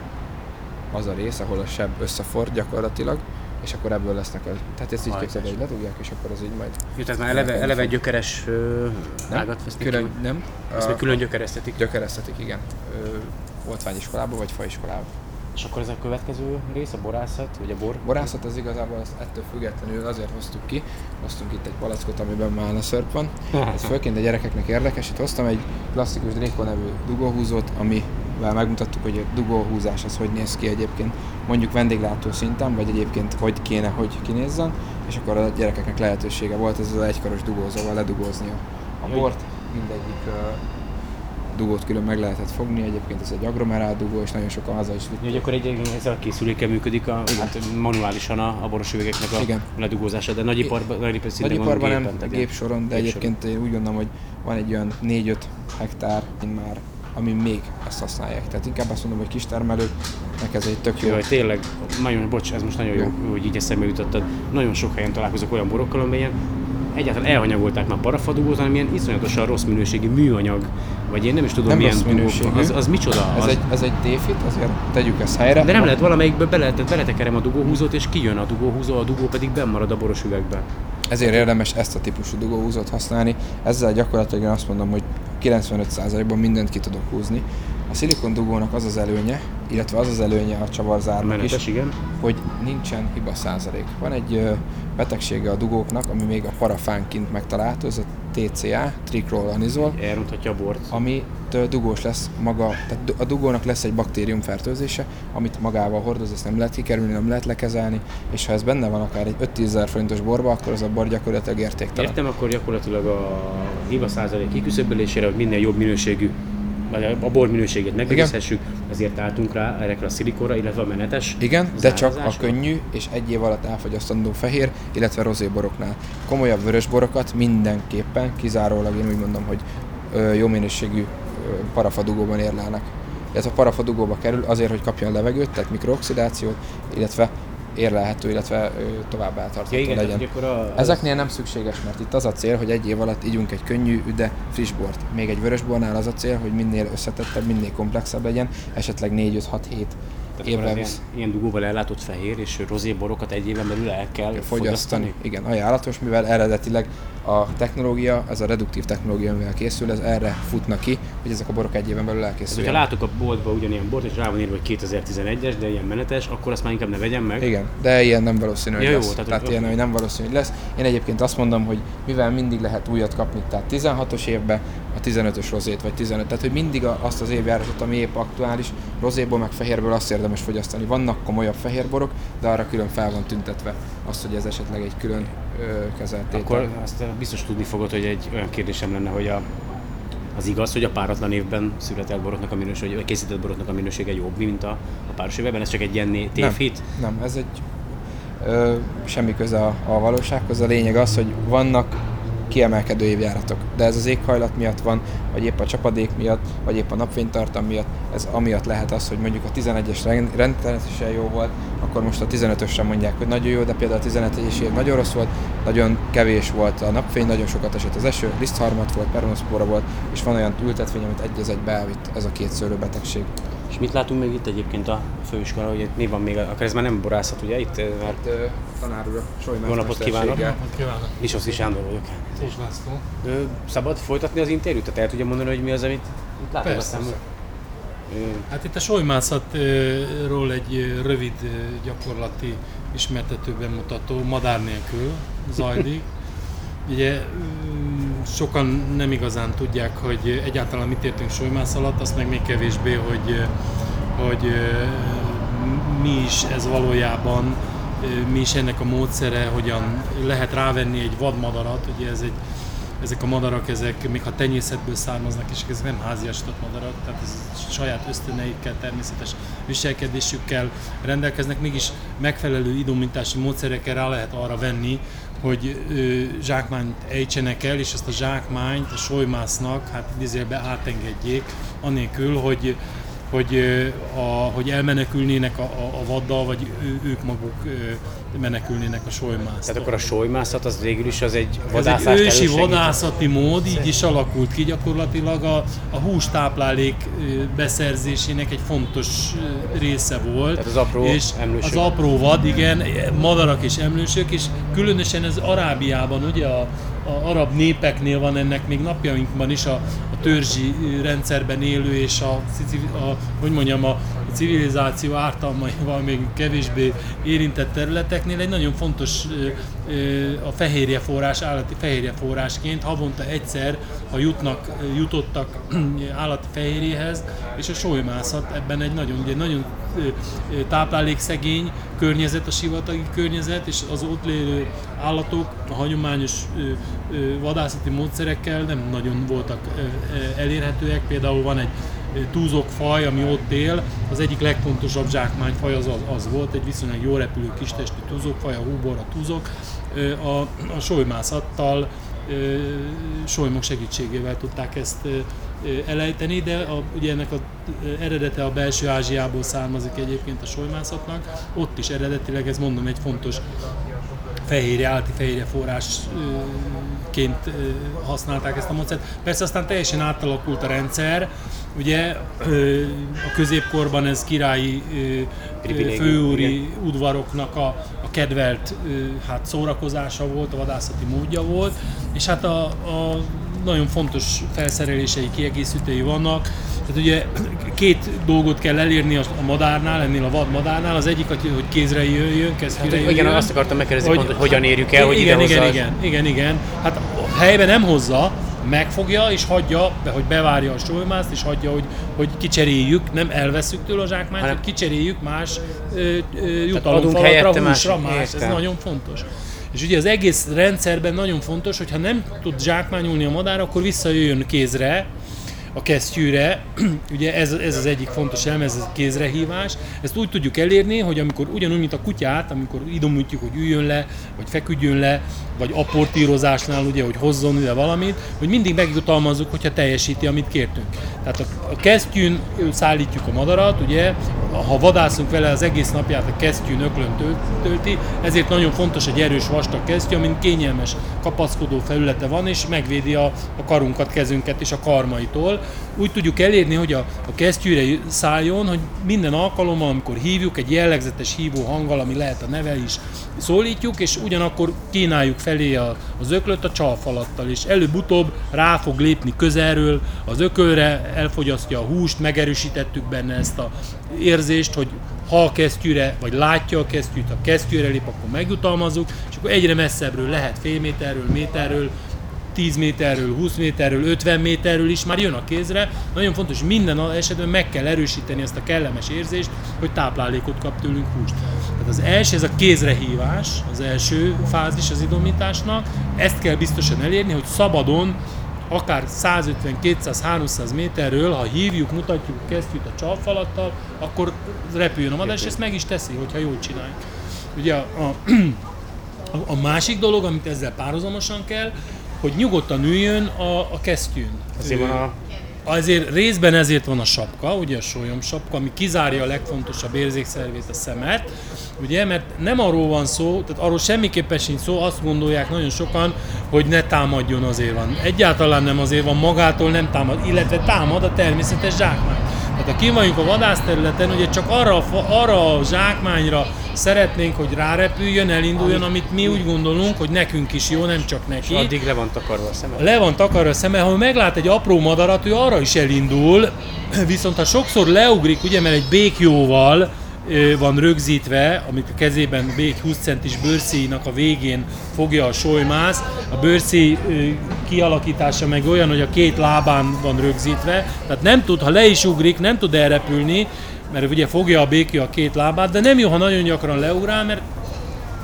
[0.91, 3.19] az a rész, ahol a seb összeford gyakorlatilag,
[3.63, 4.57] és akkor ebből lesznek el.
[4.75, 6.69] Tehát ezt így képzeld, hogy ledugják, és akkor az így majd...
[6.95, 8.87] Jó, tehát már eleve, eleve egy gyökeres ö,
[9.31, 10.21] ágat vesznek külön, ki?
[10.21, 10.43] nem.
[10.75, 11.77] Ezt A- még külön gyökeresztetik.
[11.77, 12.59] Gyökeresztetik, igen.
[13.03, 13.17] Ö,
[13.69, 15.05] oltványiskolába vagy faiskolába.
[15.55, 17.95] És akkor ez a következő rész, a borászat, vagy a bor?
[18.05, 20.83] Borászat az igazából azt ettől függetlenül azért hoztuk ki.
[21.21, 23.29] Hoztunk itt egy palackot, amiben már szörp van.
[23.73, 25.09] Ez főként a gyerekeknek érdekes.
[25.09, 25.59] Itt hoztam egy
[25.91, 31.13] klasszikus Draco nevű dugóhúzót, amivel megmutattuk, hogy a dugóhúzás az hogy néz ki egyébként.
[31.47, 34.73] Mondjuk vendéglátó szinten, vagy egyébként hogy kéne, hogy kinézzen.
[35.07, 38.51] És akkor a gyerekeknek lehetősége volt ez az egykaros dugózóval ledugózni
[39.03, 39.41] a, bort.
[39.73, 40.33] Mindegyik
[41.55, 42.81] dugót külön meg lehetett fogni.
[42.81, 45.29] Egyébként ez egy aglomerált dugó, és nagyon sokan haza is vitték.
[45.29, 49.41] hogy akkor egy, ezzel a készülékkel működik a, hát manuálisan a, a boros üvegeknek a
[49.41, 49.61] Igen.
[49.77, 50.97] ledugózása, de nagyiparban,
[51.39, 53.29] Nagyiparban gépen, nem, tehát gépsoron, de Gépsoron.
[53.31, 54.07] egyébként én úgy gondolom, hogy
[54.45, 55.35] van egy olyan 4-5
[55.79, 56.23] hektár
[56.55, 56.79] már,
[57.13, 58.47] ami még ezt használják.
[58.47, 61.07] Tehát inkább azt mondom, hogy kistermelőknek ez egy tök jó.
[61.07, 61.59] Jó, hogy tényleg,
[62.01, 64.23] nagyon, bocs, ez most nagyon jó, hogy így eszembe jutottad.
[64.51, 66.31] Nagyon sok helyen találkozok olyan borokkal, amelyen
[66.95, 70.65] egyáltalán elhanyagolták már parafadugót, hanem ilyen iszonyatosan rossz minőségi műanyag,
[71.11, 72.59] vagy én nem is tudom Nem milyen minőségű.
[72.59, 73.33] Az, az micsoda?
[73.37, 75.63] Ez az, egy, ez egy téfit, azért tegyük ezt helyre.
[75.63, 79.49] de nem lehet valamelyikbe bele, beletekerem a dugóhúzót, és kijön a dugóhúzó, a dugó pedig
[79.49, 80.61] benn marad a boros üvegbe.
[81.09, 83.35] Ezért érdemes ezt a típusú dugóhúzót használni.
[83.63, 85.03] Ezzel gyakorlatilag én azt mondom, hogy
[85.43, 87.41] 95%-ban mindent ki tudok húzni.
[87.93, 91.91] A szilikon dugónak az az előnye, illetve az az előnye a csavarzárnak is, igen.
[92.21, 93.85] hogy nincsen hiba százalék.
[93.99, 94.49] Van egy
[94.95, 100.55] betegsége a dugóknak, ami még a parafán kint megtalálható, ez a TCA, triklólanizol, Elronthatja a
[100.55, 100.79] bort.
[100.89, 106.57] amitől dugós lesz maga, tehát a dugónak lesz egy baktériumfertőzése, amit magával hordoz, ezt nem
[106.57, 107.99] lehet kikerülni, nem lehet lekezelni,
[108.31, 111.07] és ha ez benne van akár egy 5-10 ezer forintos borba, akkor az a bor
[111.07, 112.09] gyakorlatilag értéktelen.
[112.09, 113.51] Értem, akkor gyakorlatilag a
[113.87, 116.31] hiba százalék kiküszöbölésére, hogy minél jobb minőségű
[116.93, 118.59] vagy a bor minőségét megőrizhessük,
[118.91, 123.05] ezért álltunk rá erre a szilikonra, illetve a menetes Igen, de csak a könnyű és
[123.11, 125.95] egy év alatt elfogyasztandó fehér, illetve rozéboroknál.
[126.27, 129.59] Komolyabb vörösborokat mindenképpen, kizárólag én úgy mondom, hogy
[130.13, 131.05] ö, jó minőségű
[131.73, 132.81] parafadugóban érlelnek.
[133.31, 136.55] Illetve a parafadugóba kerül azért, hogy kapjon levegőt, tehát mikrooxidációt,
[136.95, 137.29] illetve
[137.75, 138.71] érlelhető, illetve
[139.09, 140.19] tovább eltartható Ja, igen, legyen.
[140.29, 143.51] akkor a, Ezeknél nem szükséges, mert itt az a cél, hogy egy év alatt ígyunk
[143.51, 144.99] egy könnyű, de friss bort.
[145.15, 149.85] Még egy vörösbornál az a cél, hogy minél összetettebb, minél komplexebb legyen, esetleg 4-5-6-7
[150.37, 154.57] tehát ilyen, ilyen dugóval ellátott fehér és rozé borokat egy éven belül el kell fogyasztani.
[154.59, 155.13] fogyasztani.
[155.21, 156.87] Igen, ajánlatos, mivel eredetileg
[157.25, 161.53] a technológia, ez a reduktív technológia, amivel készül, ez erre futna ki, hogy ezek a
[161.53, 162.81] borok egy éven belül Ez, hogyha elkészüljenek.
[162.81, 166.51] látok a boltba ugyanilyen bort, és rá van írva, hogy 2011-es, de ilyen menetes, akkor
[166.51, 167.43] azt már inkább ne vegyem meg.
[167.43, 169.09] Igen, de ilyen nem valószínű, hogy Ja, jó, lesz.
[169.09, 170.51] tehát, Tehát, ilyen, hogy nem valószínű, hogy lesz.
[170.77, 174.59] Én egyébként azt mondom, hogy mivel mindig lehet újat kapni, tehát 16-os évben
[174.95, 178.67] a 15-ös rozét, vagy 15, tehát hogy mindig azt az évjáratot, ami épp aktuális,
[179.01, 180.85] rozéból meg fehérből azt érdemes fogyasztani.
[180.85, 183.73] Vannak komolyabb fehérborok, de arra külön fel van tüntetve
[184.09, 185.25] az, hogy ez esetleg egy külön
[185.59, 185.63] ö,
[185.97, 186.33] kezelt.
[186.33, 189.41] Akkor azt biztos tudni fogod, hogy egy olyan kérdésem lenne, hogy a,
[190.37, 194.13] az igaz, hogy a páratlan évben született boroknak a minősége, vagy készített boroknak a minősége
[194.13, 194.77] jobb, mint a,
[195.09, 195.61] a páros években?
[195.61, 196.81] Ez csak egy ilyen tévhit?
[197.01, 197.61] Nem, ez egy
[198.45, 198.75] ö,
[199.05, 200.59] semmi köze a, a valósághoz.
[200.59, 201.95] A lényeg az, hogy vannak
[202.53, 205.01] kiemelkedő évjáratok, de ez az éghajlat miatt van,
[205.33, 207.85] vagy épp a csapadék miatt, vagy épp a napfénytartam miatt,
[208.15, 211.49] ez amiatt lehet az, hogy mondjuk a 11-es rend- rendszeresen jó volt,
[211.83, 215.11] akkor most a 15-ösre mondják, hogy nagyon jó, de például a 11-es év nagyon rossz
[215.11, 215.27] volt,
[215.65, 220.23] nagyon kevés volt a napfény, nagyon sokat esett az eső, lisztharmat volt, peronoszpóra volt, és
[220.23, 221.85] van olyan ültetvény, amit egy az egybe
[222.15, 223.23] ez a két szőlőbetegség.
[223.73, 226.83] És mit látunk még itt egyébként a főiskola, hogy mi van még, akkor ez már
[226.83, 228.45] nem borászat, ugye itt, eh, mert Hát ö,
[228.79, 230.27] tanár úr, Soly Jó napot kívánok!
[230.27, 230.55] mesterséggel.
[230.59, 231.07] Napot kívánok!
[231.21, 232.01] Lisovszki Sándor vagyok.
[232.39, 232.99] Tóth László.
[233.25, 234.83] Ö, szabad folytatni az interjút?
[234.83, 236.05] Tehát el tudja mondani, hogy mi az, amit
[236.43, 236.97] itt látunk Persze.
[236.97, 237.13] aztán?
[238.49, 241.33] Hát itt a solymászatról egy ö, rövid
[241.83, 242.55] gyakorlati
[242.95, 245.11] ismertető bemutató, madár nélkül
[245.53, 246.01] zajlik.
[246.89, 247.21] Ugye
[248.25, 253.47] sokan nem igazán tudják, hogy egyáltalán mit értünk solymász alatt, azt meg még kevésbé, hogy,
[254.17, 254.53] hogy
[256.01, 257.55] mi is ez valójában,
[258.31, 262.33] mi is ennek a módszere, hogyan lehet rávenni egy vadmadarat, ugye ez egy
[263.03, 267.71] ezek a madarak, ezek még ha tenyészetből származnak, és ezek nem háziasított madarak, tehát ez
[267.71, 269.29] saját ösztöneikkel, természetes
[269.65, 274.99] viselkedésükkel rendelkeznek, mégis megfelelő idomítási módszerekkel rá lehet arra venni,
[275.43, 281.43] hogy ö, zsákmányt ejtsenek el, és ezt a zsákmányt a solymásznak, hát idézőjelben átengedjék,
[281.81, 282.75] anélkül, hogy
[283.33, 283.59] hogy,
[284.15, 284.19] a,
[284.53, 287.53] hogy elmenekülnének a, a, a vaddal, vagy ő, ők maguk
[288.39, 289.59] menekülnének a solymásztól.
[289.59, 293.67] Tehát akkor a solymászat az végül is az egy vadászás Ez egy ősi vadászati mód,
[293.67, 296.95] így is alakult ki gyakorlatilag a, a hústáplálék
[297.55, 299.07] beszerzésének egy fontos
[299.79, 300.55] része volt.
[300.55, 301.71] Tehát az apró és emlősök.
[301.71, 302.83] Az apró vad, igen,
[303.19, 304.43] madarak és emlősök, és
[304.73, 306.67] különösen ez Arábiában, ugye a,
[307.05, 309.73] a arab népeknél van ennek még napjainkban is a,
[310.13, 312.31] a törzsi rendszerben élő és a,
[312.97, 313.99] a hogy mondjam, a
[314.33, 319.23] civilizáció ártalmaival még kevésbé érintett területeknél egy nagyon fontos
[320.45, 323.77] a fehérje forrás, állati fehérje forrásként havonta egyszer,
[324.11, 325.59] ha jutnak, jutottak
[326.15, 327.23] állati fehérjéhez,
[327.57, 329.65] és a solymászat ebben egy nagyon, ugye, nagyon
[330.67, 334.67] táplálékszegény környezet, a sivatagi környezet, és az ott lévő
[335.01, 336.31] állatok a hagyományos
[337.41, 339.59] vadászati módszerekkel nem nagyon voltak
[340.37, 341.01] elérhetőek.
[341.07, 341.69] Például van egy
[342.31, 347.03] túzok faj, ami ott él, az egyik legfontosabb zsákmányfaj az, az, az volt, egy viszonylag
[347.03, 349.49] jó repülő kistestű túzokfaj, a húbor, a túzok.
[350.23, 350.39] A,
[350.75, 351.87] a solymászattal,
[353.25, 355.07] solymok segítségével tudták ezt
[355.85, 357.39] elejteni, de a, ugye ennek az
[357.99, 361.47] eredete a belső Ázsiából származik egyébként a solymászatnak.
[361.55, 363.37] Ott is eredetileg, ez mondom, egy fontos
[364.45, 367.49] fehérje, állati fehérje forrásként
[368.03, 369.01] használták ezt a módszert.
[369.23, 371.29] Persze aztán teljesen átalakult a rendszer,
[371.77, 372.15] ugye
[373.13, 374.83] a középkorban ez királyi
[375.97, 377.65] főúri udvaroknak a,
[378.03, 378.73] a kedvelt
[379.27, 381.73] hát szórakozása volt, a vadászati módja volt,
[382.13, 383.21] és hát a, a
[383.65, 386.51] nagyon fontos felszerelései, kiegészítői vannak.
[386.79, 387.25] Tehát ugye
[387.73, 390.95] két dolgot kell elérni a madárnál, ennél a vad madárnál.
[390.95, 394.63] Az egyik, hogy kézre jöjjön, kezdjük hát, Igen, azt akartam megkérdezni, hogy, pont, hogy hogyan
[394.63, 396.59] érjük el, hogy igen, ide igen, igen, igen, igen.
[396.81, 396.99] Hát
[397.37, 398.31] helyben nem hozza,
[398.69, 401.83] megfogja és hagyja, hogy bevárja a solymászt, és hagyja, hogy,
[402.15, 405.59] hogy kicseréljük, nem elveszük tőle a zsákmányt, hanem hogy kicseréljük más
[405.95, 408.33] ö, ö, jutalomfalatra, húsra, más, más.
[408.33, 409.25] ez nagyon fontos.
[409.73, 413.81] És ugye az egész rendszerben nagyon fontos, hogy ha nem tud zsákmányolni a madár, akkor
[413.81, 415.05] visszajöjjön kézre,
[415.73, 416.63] a kesztyűre,
[417.15, 419.73] ugye ez, ez az egyik fontos elem, ez a kézrehívás.
[420.01, 424.05] Ezt úgy tudjuk elérni, hogy amikor ugyanúgy, mint a kutyát, amikor idomítjuk, hogy üljön le,
[424.35, 425.21] vagy feküdjön le,
[425.57, 430.85] vagy aportírozásnál, ugye, hogy hozzon ide valamit, hogy mindig megjutalmazzuk, hogyha teljesíti, amit kértünk.
[431.23, 432.39] Tehát a, a kesztyűn
[432.71, 434.13] szállítjuk a madarat, ugye,
[434.67, 437.15] ha vadászunk vele az egész napját a kesztyűn öklön
[437.63, 443.15] tölti, ezért nagyon fontos egy erős vastag kesztyű, amin kényelmes kapaszkodó felülete van, és megvédi
[443.15, 443.25] a,
[443.57, 445.61] a karunkat, kezünket és a karmaitól.
[445.97, 451.35] Úgy tudjuk elérni, hogy a, a kesztyűre szálljon, hogy minden alkalommal, amikor hívjuk, egy jellegzetes
[451.35, 452.95] hívó hanggal, ami lehet a neve is,
[453.37, 459.33] szólítjuk, és ugyanakkor kínáljuk felé a, az öklöt a csalfalattal, és előbb-utóbb rá fog lépni
[459.37, 463.71] közelről az ökölre, elfogyasztja a húst, megerősítettük benne ezt a
[464.19, 464.87] érzést, hogy
[465.29, 469.73] ha a kesztyűre, vagy látja a kesztyűt, ha kesztyűre lép, akkor megjutalmazzuk, és akkor egyre
[469.73, 471.89] messzebbről lehet fél méterről, méterről,
[472.53, 475.89] 10 méterről, 20 méterről, 50 méterről is már jön a kézre.
[476.13, 481.07] Nagyon fontos, minden esetben meg kell erősíteni ezt a kellemes érzést, hogy táplálékot kap tőlünk
[481.17, 481.33] húst.
[481.71, 485.87] Tehát az első, ez a kézrehívás, az első fázis az idomításnak.
[486.15, 488.15] Ezt kell biztosan elérni, hogy szabadon
[488.69, 494.31] akár 150, 200, 300 méterről, ha hívjuk, mutatjuk kesztyűt a csalfalattal, akkor
[494.73, 496.97] repüljön a madár, és ezt meg is teszi, hogyha jól csináljuk.
[497.57, 498.15] Ugye a, a,
[499.47, 501.71] a másik dolog, amit ezzel párhuzamosan kell,
[502.23, 504.31] hogy nyugodtan üljön a, a kesztyűn.
[504.59, 505.11] Azért van a
[505.65, 510.63] Azért részben ezért van a sapka, ugye a sólyom sapka, ami kizárja a legfontosabb érzékszervét,
[510.69, 511.31] a szemet,
[511.81, 516.13] ugye, mert nem arról van szó, tehát arról semmiképpen sincs szó, azt gondolják nagyon sokan,
[516.49, 517.97] hogy ne támadjon azért van.
[518.03, 522.21] Egyáltalán nem azért van, magától nem támad, illetve támad a természetes zsákmány.
[522.57, 528.29] Tehát ha kim vagyunk a vadászterületen, ugye csak arra, arra a zsákmányra szeretnénk, hogy rárepüljön,
[528.29, 531.53] elinduljon, amit mi úgy gondolunk, hogy nekünk is jó, nem csak neki.
[531.53, 532.73] És addig le van takarva a szeme.
[532.79, 536.49] Le van takarva a szeme, ha meglát egy apró madarat, ő arra is elindul,
[537.07, 539.91] viszont ha sokszor leugrik, ugye, mert egy békjóval
[540.59, 546.35] van rögzítve, amit a kezében bék 20 centis bőrszíjnak a végén fogja a solymász, a
[546.35, 546.97] bőrszíj
[547.69, 552.05] kialakítása meg olyan, hogy a két lábán van rögzítve, tehát nem tud, ha le is
[552.05, 553.47] ugrik, nem tud elrepülni,
[553.93, 557.25] mert ugye fogja a békja a két lábát, de nem jó, ha nagyon gyakran leugrál,
[557.25, 557.41] mert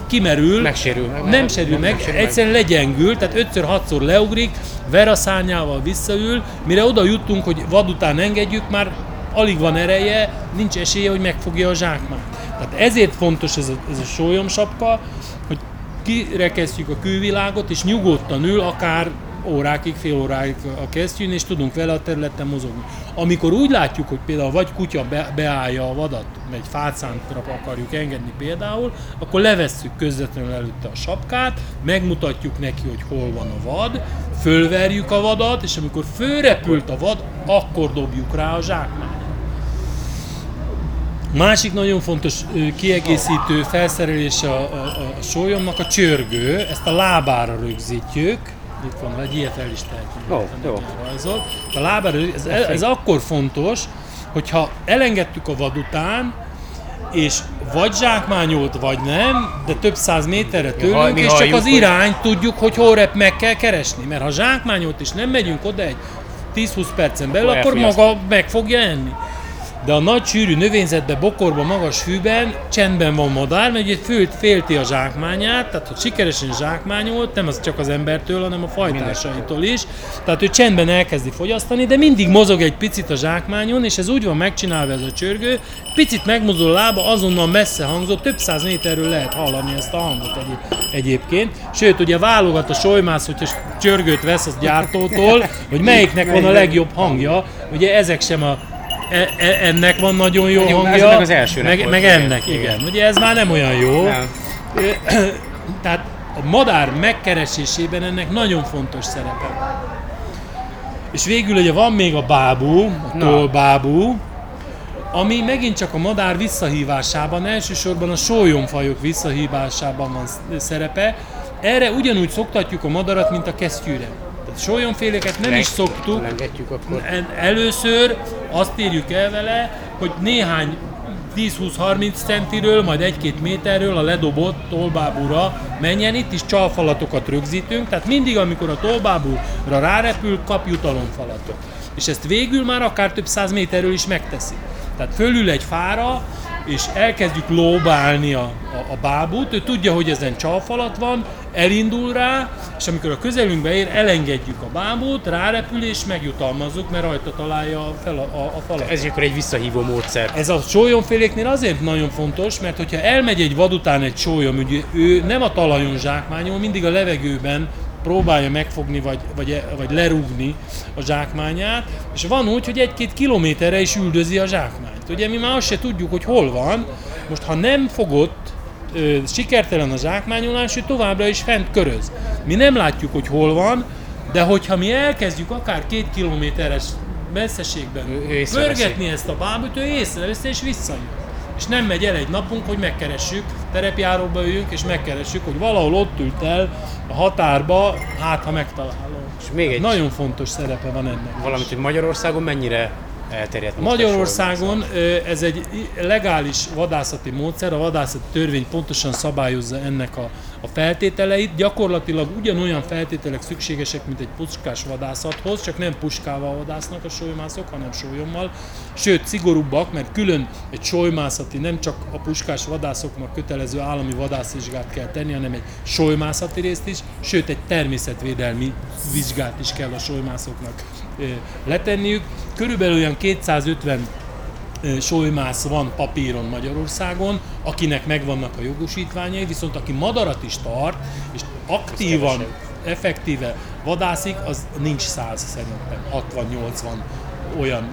[0.08, 1.24] kimerül, Megsérül meg.
[1.24, 4.50] nem sérül meg, nem sérül egyszerűen legyengül, tehát ötször, hatszor leugrik,
[4.90, 8.92] ver a szárnyával visszaül, mire oda juttunk, hogy vad után engedjük, már
[9.34, 12.22] alig van ereje, nincs esélye, hogy megfogja a zsákmányt.
[12.58, 15.00] Tehát ezért fontos ez a, ez a sólyomsapka,
[15.48, 15.58] hogy
[16.04, 19.10] kirekesztjük a külvilágot, és nyugodtan ül, akár
[19.50, 22.84] órákig, fél óráig a kesztyűn, és tudunk vele a területen mozogni.
[23.16, 28.34] Amikor úgy látjuk, hogy például vagy kutya be, beállja a vadat, egy fácántra akarjuk engedni
[28.38, 34.02] például, akkor levesszük közvetlenül előtte a sapkát, megmutatjuk neki, hogy hol van a vad,
[34.42, 39.28] fölverjük a vadat, és amikor fölrepült a vad, akkor dobjuk rá a zsákmányt.
[41.34, 42.42] Másik nagyon fontos
[42.76, 44.86] kiegészítő felszerelés a, a,
[45.18, 48.40] a sólyomnak a csörgő, ezt a lábára rögzítjük.
[48.86, 50.46] Itt van, egy ilyet el is tehetünk.
[50.64, 50.74] Jó.
[51.06, 51.42] Rajzolt.
[51.76, 53.80] A lábára, ez, ez akkor fontos,
[54.32, 56.34] hogyha elengedtük a vad után,
[57.12, 57.38] és
[57.74, 61.72] vagy zsákmányolt, vagy nem, de több száz méterre ha- tőlünk, mi és csak az hogy-
[61.72, 64.06] irányt tudjuk, hogy hol rep meg kell keresni.
[64.06, 65.96] Mert ha zsákmányolt és nem megyünk oda egy
[66.56, 69.12] 10-20 percen belül, Akkor akkor maga meg fogja enni.
[69.86, 74.76] De a nagy sűrű növényzetben, bokorban, magas fűben csendben van madár, mert ugye félt, félti
[74.76, 79.82] a zsákmányát, tehát hogy sikeresen zsákmányolt, nem az csak az embertől, hanem a fajtásaitól is.
[80.26, 84.26] Tehát ő csendben elkezdi fogyasztani, de mindig mozog egy picit a zsákmányon, és ez úgy
[84.26, 85.60] van megcsinálva ez a csörgő,
[85.96, 90.38] picit megmozdul a lába, azonnal messze hangzó, több száz méterről lehet hallani ezt a hangot
[90.38, 90.58] egy,
[90.92, 91.56] egyébként.
[91.74, 96.94] Sőt, ugye válogat a solymász, hogyha csörgőt vesz az gyártótól, hogy melyiknek van a legjobb
[96.94, 98.69] hangja, ugye ezek sem a
[99.10, 102.22] E- e- ennek van nagyon jó Jó, hangja, meg az elsőnek meg, volt, meg igen.
[102.22, 102.82] ennek, igen.
[102.86, 104.04] Ugye ez már nem olyan jó.
[104.04, 104.28] Nem.
[105.84, 106.06] Tehát
[106.44, 109.78] a madár megkeresésében ennek nagyon fontos szerepe.
[111.12, 113.26] És végül ugye van még a bábú, a Na.
[113.26, 114.18] tollbábú,
[115.12, 121.16] ami megint csak a madár visszahívásában, elsősorban a sólyomfajok visszahívásában van sz- szerepe.
[121.62, 124.08] Erre ugyanúgy szoktatjuk a madarat, mint a kesztyűre.
[124.60, 126.24] Sólyomféléket nem is szoktuk,
[126.70, 127.04] akkor.
[127.36, 128.18] Először
[128.52, 130.78] azt érjük el vele, hogy néhány
[131.36, 138.38] 10-20-30 centiről, majd 1-2 méterről a ledobott tolbábúra menjen, itt is csalfalatokat rögzítünk, tehát mindig,
[138.38, 141.56] amikor a tolbábúra rárepül, kap jutalomfalatot.
[141.96, 144.56] És ezt végül már akár több száz méterről is megteszi.
[144.98, 146.24] Tehát fölül egy fára,
[146.70, 152.50] és elkezdjük lóbálni a, a, a bábút, ő tudja, hogy ezen csalfalat van, elindul rá,
[152.78, 158.18] és amikor a közelünkbe ér, elengedjük a bábút, rárepül és megjutalmazzuk, mert rajta találja fel
[158.18, 158.90] a, a, a falat.
[158.90, 160.32] Ez akkor egy visszahívó módszer.
[160.36, 164.80] Ez a sólyomféléknél azért nagyon fontos, mert hogyha elmegy egy vad után egy sólyom, ugye
[164.94, 167.70] ő nem a talajon zsákmányol, mindig a levegőben
[168.04, 170.56] próbálja megfogni, vagy, vagy, vagy lerúgni
[170.96, 174.89] a zsákmányát, és van úgy, hogy egy-két kilométerre is üldözi a zsákmányt.
[175.10, 176.86] Ugye mi már azt se tudjuk, hogy hol van,
[177.30, 178.54] most ha nem fogott,
[178.96, 182.12] ö, sikertelen a zsákmányolás, ő továbbra is fent köröz.
[182.46, 183.86] Mi nem látjuk, hogy hol van,
[184.32, 186.84] de hogyha mi elkezdjük akár két kilométeres
[187.34, 191.02] messzeségben Ő- pörgetni ezt a bábút, ő észreveszi és visszajön.
[191.58, 196.20] És nem megy el egy napunk, hogy megkeressük, terepjáróba üljünk, és megkeressük, hogy valahol ott
[196.20, 196.70] ült el
[197.08, 198.98] a határba, hát ha megtalálom.
[199.42, 201.34] És még egy Nagyon fontos szerepe van ennek.
[201.38, 201.44] is.
[201.44, 202.92] valamit, hogy Magyarországon mennyire
[203.32, 204.84] elterjedt Magyarországon
[205.26, 210.30] ez egy legális vadászati módszer, a vadászati törvény pontosan szabályozza ennek a,
[210.62, 211.56] a feltételeit.
[211.56, 217.92] Gyakorlatilag ugyanolyan feltételek szükségesek, mint egy puskás vadászathoz, csak nem puskával vadásznak a solymászok, hanem
[217.92, 218.52] sólyommal.
[218.94, 225.08] Sőt, szigorúbbak, mert külön egy solymászati, nem csak a puskás vadászoknak kötelező állami vadászvizsgát kell
[225.08, 228.74] tenni, hanem egy solymászati részt is, sőt egy természetvédelmi
[229.14, 231.09] vizsgát is kell a solymászoknak ö,
[231.66, 232.22] letenniük.
[232.56, 234.08] Körülbelül olyan 250
[234.82, 240.98] ö, solymász van papíron Magyarországon, akinek megvannak a jogosítványai, viszont aki madarat is tart,
[241.32, 242.46] és aktívan,
[242.86, 247.88] effektíve vadászik, az nincs száz szerintem, 60-80 olyan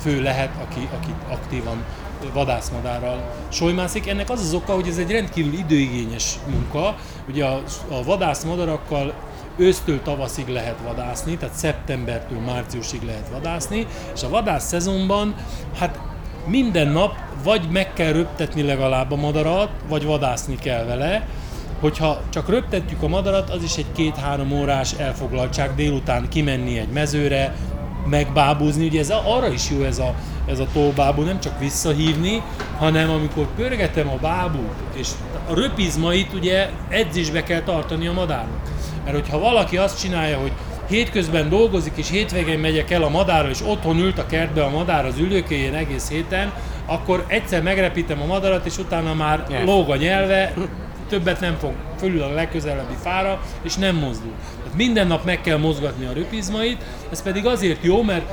[0.00, 1.84] fő lehet, aki, aki aktívan
[2.32, 4.08] vadászmadárral solymászik.
[4.08, 6.96] Ennek az az oka, hogy ez egy rendkívül időigényes munka.
[7.28, 9.14] Ugye a, a vadászmadarakkal
[9.56, 15.34] ősztől tavaszig lehet vadászni, tehát szeptembertől márciusig lehet vadászni, és a vadász szezonban
[15.78, 15.98] hát
[16.46, 21.26] minden nap vagy meg kell röptetni legalább a madarat, vagy vadászni kell vele,
[21.80, 27.54] hogyha csak röptetjük a madarat, az is egy két-három órás elfoglaltság délután kimenni egy mezőre,
[28.06, 30.14] megbábúzni, ugye ez arra is jó ez a,
[30.46, 32.42] ez a tollbábú, nem csak visszahívni,
[32.78, 35.08] hanem amikor pörgetem a bábút, és
[35.50, 38.70] a röpizmait ugye edzésbe kell tartani a madárnak.
[39.04, 40.52] Mert hogyha valaki azt csinálja, hogy
[40.88, 45.06] hétközben dolgozik, és hétvégén megyek el a madárra, és otthon ült a kertbe a madár
[45.06, 46.52] az ülőkéjén egész héten,
[46.86, 49.64] akkor egyszer megrepítem a madarat, és utána már Yeah.
[49.64, 50.54] lóg a nyelve,
[51.08, 54.32] többet nem fog fölül a legközelebbi fára, és nem mozdul.
[54.62, 58.30] Tehát minden nap meg kell mozgatni a röpizmait, ez pedig azért jó, mert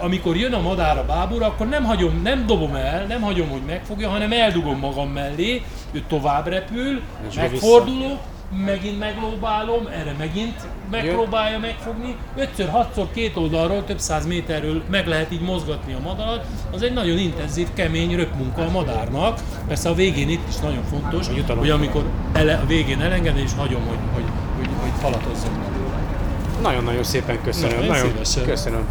[0.00, 3.62] amikor jön a madár a bábúra, akkor nem hagyom, nem dobom el, nem hagyom, hogy
[3.66, 8.18] megfogja, hanem eldugom magam mellé, ő tovább repül, És megfordulok,
[8.50, 12.16] megint meglóbálom, erre megint megpróbálja megfogni.
[12.36, 16.46] Ötször, hatszor két oldalról, több száz méterről meg lehet így mozgatni a madarat.
[16.72, 19.40] Az egy nagyon intenzív, kemény röpmunka a madárnak.
[19.68, 21.26] Persze a végén itt is nagyon fontos,
[21.58, 24.24] hogy amikor ele, a végén elengedem, és hagyom, hogy, hogy,
[24.56, 25.50] hogy, hogy falatozzon.
[26.62, 27.78] Nagyon-nagyon szépen köszönöm.
[27.78, 28.44] Nagyon szívesen.
[28.44, 28.88] köszönöm.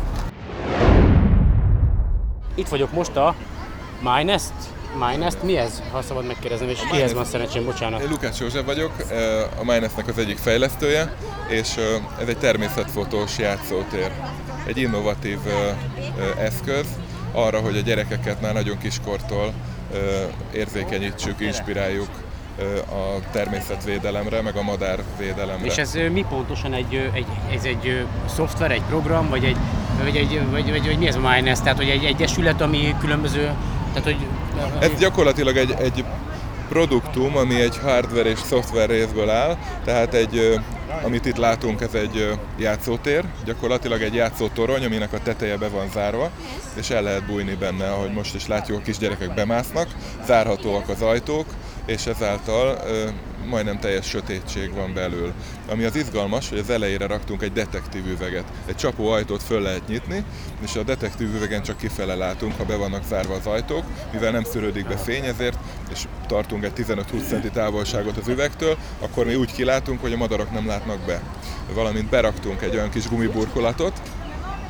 [2.56, 3.36] Itt vagyok most a
[4.02, 4.54] Minest.
[4.96, 5.82] Minest mi ez?
[5.92, 8.02] Ha szabad megkérdeznem, és kihez van szerencsém, bocsánat.
[8.02, 8.92] Én Lukács József vagyok,
[9.60, 11.14] a Minusnek az egyik fejlesztője,
[11.50, 11.76] és
[12.22, 14.12] ez egy természetfotós játszótér.
[14.68, 15.40] Egy innovatív
[16.40, 16.86] eszköz
[17.32, 19.54] arra, hogy a gyerekeket már nagyon kiskortól
[20.54, 22.10] érzékenyítsük, inspiráljuk
[22.90, 25.66] a természetvédelemre, meg a madárvédelemre.
[25.66, 27.26] És ez mi pontosan egy, egy,
[27.56, 29.58] ez egy szoftver, egy program, vagy egy,
[30.04, 31.64] vagy, egy, vagy, vagy, vagy mi ez a Minest?
[31.64, 33.52] Tehát, hogy egy egyesület, ami különböző,
[33.96, 34.28] tehát, hogy
[34.80, 36.06] Ez gyakorlatilag egy, egy
[36.70, 40.60] produktum, ami egy hardware és szoftver részből áll, tehát egy,
[41.04, 46.30] amit itt látunk, ez egy játszótér, gyakorlatilag egy játszótorony, aminek a teteje be van zárva,
[46.74, 49.88] és el lehet bújni benne, ahogy most is látjuk, a kisgyerekek bemásznak,
[50.26, 51.46] zárhatóak az ajtók,
[51.86, 52.80] és ezáltal
[53.48, 55.34] majdnem teljes sötétség van belül.
[55.70, 58.46] Ami az izgalmas, hogy az elejére raktunk egy detektív üveget.
[58.66, 60.24] Egy csapó ajtót föl lehet nyitni,
[60.64, 64.44] és a detektív üvegen csak kifele látunk, ha be vannak zárva az ajtók, mivel nem
[64.44, 65.58] szűrődik be fény ezért,
[65.92, 70.52] és tartunk egy 15-20 centi távolságot az üvegtől, akkor mi úgy kilátunk, hogy a madarak
[70.52, 71.22] nem látnak be.
[71.74, 74.02] Valamint beraktunk egy olyan kis gumiburkolatot,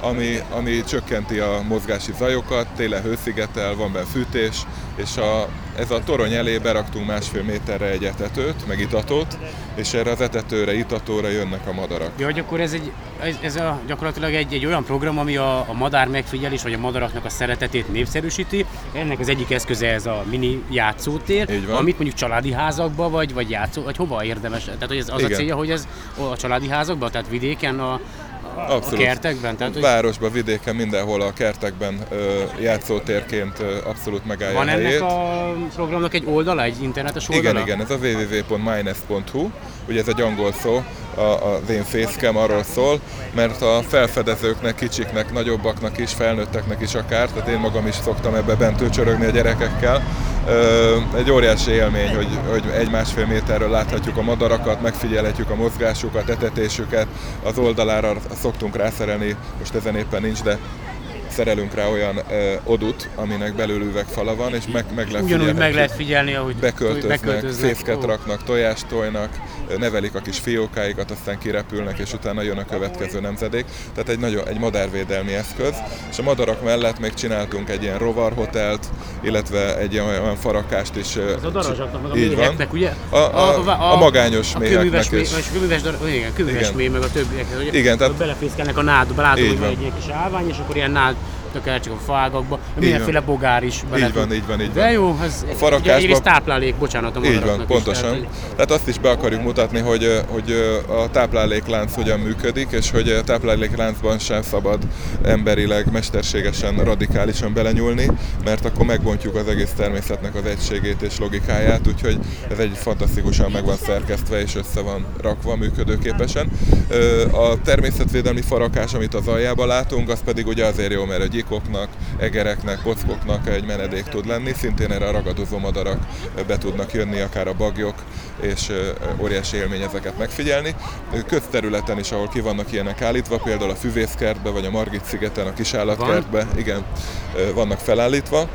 [0.06, 4.62] ami, ami csökkenti a mozgási zajokat, télen hőszigetel, van benne fűtés,
[4.96, 5.48] és a,
[5.78, 9.38] ez a torony elé beraktunk másfél méterre egy etetőt, meg itatót,
[9.76, 12.12] és erre az etetőre, itatóra jönnek a madarak.
[12.18, 15.58] Ja, hogy akkor ez, egy, ez, ez a, gyakorlatilag egy, egy olyan program, ami a,
[15.58, 18.66] a madár megfigyelés, vagy a madaraknak a szeretetét népszerűsíti.
[18.94, 23.84] Ennek az egyik eszköze ez a mini játszótér, amit mondjuk családi házakba, vagy, vagy játszó,
[23.84, 24.64] vagy hova érdemes.
[24.64, 25.32] Tehát hogy ez az Igen.
[25.32, 25.88] a célja, hogy ez
[26.32, 28.00] a családi házakban, tehát vidéken, a,
[28.56, 29.58] a, a kertekben?
[29.58, 35.54] Tehát, hogy Városban, vidéken, mindenhol a kertekben ö, játszótérként ö, abszolút megállja van ennek a
[35.76, 37.60] programnak egy oldala, egy internetes oldala?
[37.60, 39.50] Igen, igen, ez a www.minus.hu,
[39.88, 40.84] ugye ez egy angol szó,
[41.16, 43.00] a, az én facecam arról szól,
[43.36, 48.56] mert a felfedezőknek, kicsiknek, nagyobbaknak is, felnőtteknek is akár, tehát én magam is szoktam ebbe
[48.56, 50.04] bent tőcsörögni a gyerekekkel.
[51.16, 57.08] Egy óriási élmény, hogy, hogy egy-másfél méterről láthatjuk a madarakat, megfigyelhetjük a mozgásukat, etetésüket,
[57.44, 60.58] az oldalára szoktunk rászerelni, most ezen éppen nincs, de
[61.36, 65.74] szerelünk rá olyan ö, odut, aminek belül üvegfala van, és meg, meg lehet Ugyanúgy meg
[65.74, 67.70] lehet figyelni, ahogy beköltöznek, beköltöznek.
[67.70, 68.06] fészket Ó.
[68.08, 69.30] raknak, tojást tojnak,
[69.78, 73.66] nevelik a kis fiókáikat, aztán kirepülnek, és utána jön a következő nemzedék.
[73.94, 75.74] Tehát egy, nagyon, egy madárvédelmi eszköz.
[76.12, 78.86] És a madarak mellett még csináltunk egy ilyen rovarhotelt,
[79.22, 81.16] illetve egy ilyen olyan farakást is.
[81.16, 82.94] Ez a darazsaknak, meg a méheknek, ugye?
[83.10, 85.30] A, a, a, magányos a méheknek kőműves, méh, is.
[85.38, 85.82] és kőműves,
[86.16, 87.46] igen, kőműves méh, meg a többiek.
[87.56, 89.70] Hogy Igen, tehát- belefészkelnek a nádba, látom, hogy van.
[89.70, 91.16] egy ilyen kis állvány, és akkor ilyen nád
[91.64, 94.92] csak a fágakba, mindenféle bogár is bele Így van, így van, így De van.
[94.92, 98.12] jó, ez A farakásba- ugye táplálék, bocsánat, a Így van, is, pontosan.
[98.12, 100.52] Tehát, Tehát azt is be akarjuk mutatni, hogy, hogy
[100.88, 104.80] a tápláléklánc hogyan működik, és hogy a táplálékláncban sem szabad
[105.24, 108.08] emberileg, mesterségesen, radikálisan belenyúlni,
[108.44, 112.18] mert akkor megbontjuk az egész természetnek az egységét és logikáját, úgyhogy
[112.52, 116.52] ez egy fantasztikusan meg van szerkesztve és össze van rakva működőképesen.
[117.32, 121.90] A természetvédelmi farakás, amit az aljában látunk, az pedig ugye azért jó, mert a gyikoknak,
[122.18, 126.08] egereknek, kockoknak egy menedék tud lenni, szintén erre a ragadozó madarak
[126.48, 128.04] be tudnak jönni, akár a bagyok,
[128.42, 128.72] és
[129.22, 130.76] óriási élmény ezeket megfigyelni.
[131.28, 135.54] Közterületen is, ahol ki vannak ilyenek állítva, például a Füvészkertbe, vagy a Margit szigeten, a
[135.54, 136.86] Kisállatkertbe, igen,
[137.36, 138.48] ö, vannak felállítva.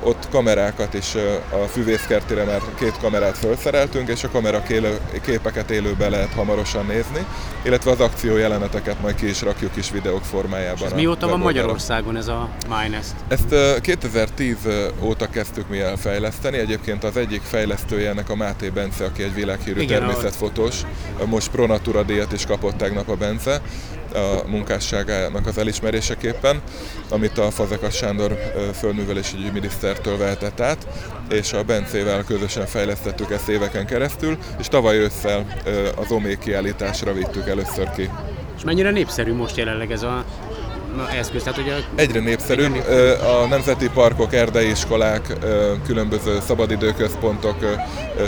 [0.00, 1.14] Ott kamerákat is
[1.50, 7.26] a Füvészkertire már két kamerát felszereltünk, és a kamera élő, képeket élőben lehet hamarosan nézni,
[7.62, 10.84] illetve az akció jeleneteket majd ki is rakjuk is videók formájában.
[10.86, 11.38] ez a mióta van.
[11.38, 13.14] Magyarországon ez a Minest?
[13.28, 14.56] Ezt ö, 2010
[15.00, 16.58] óta kezdtük mi el fejleszteni.
[16.58, 20.80] Egyébként az egyik fejlesztője ennek a Máté Bence, aki egy világhírű Igen, természetfotós.
[21.26, 23.60] Most Pro Natura díjat is kapott tegnap a Bence
[24.14, 26.62] a munkásságának az elismeréseképpen,
[27.08, 30.86] amit a Fazekas Sándor földművelésügyi minisztertől vehetett át,
[31.30, 35.46] és a Bencével közösen fejlesztettük ezt éveken keresztül, és tavaly ősszel
[35.96, 38.10] az OMÉ kiállításra vittük először ki.
[38.56, 40.24] És mennyire népszerű most jelenleg ez a
[41.18, 41.42] eszköz?
[41.42, 42.00] Tehát, a...
[42.00, 42.84] Egyre népszerűbb.
[43.42, 45.36] A nemzeti parkok, erdei iskolák,
[45.86, 47.56] különböző szabadidőközpontok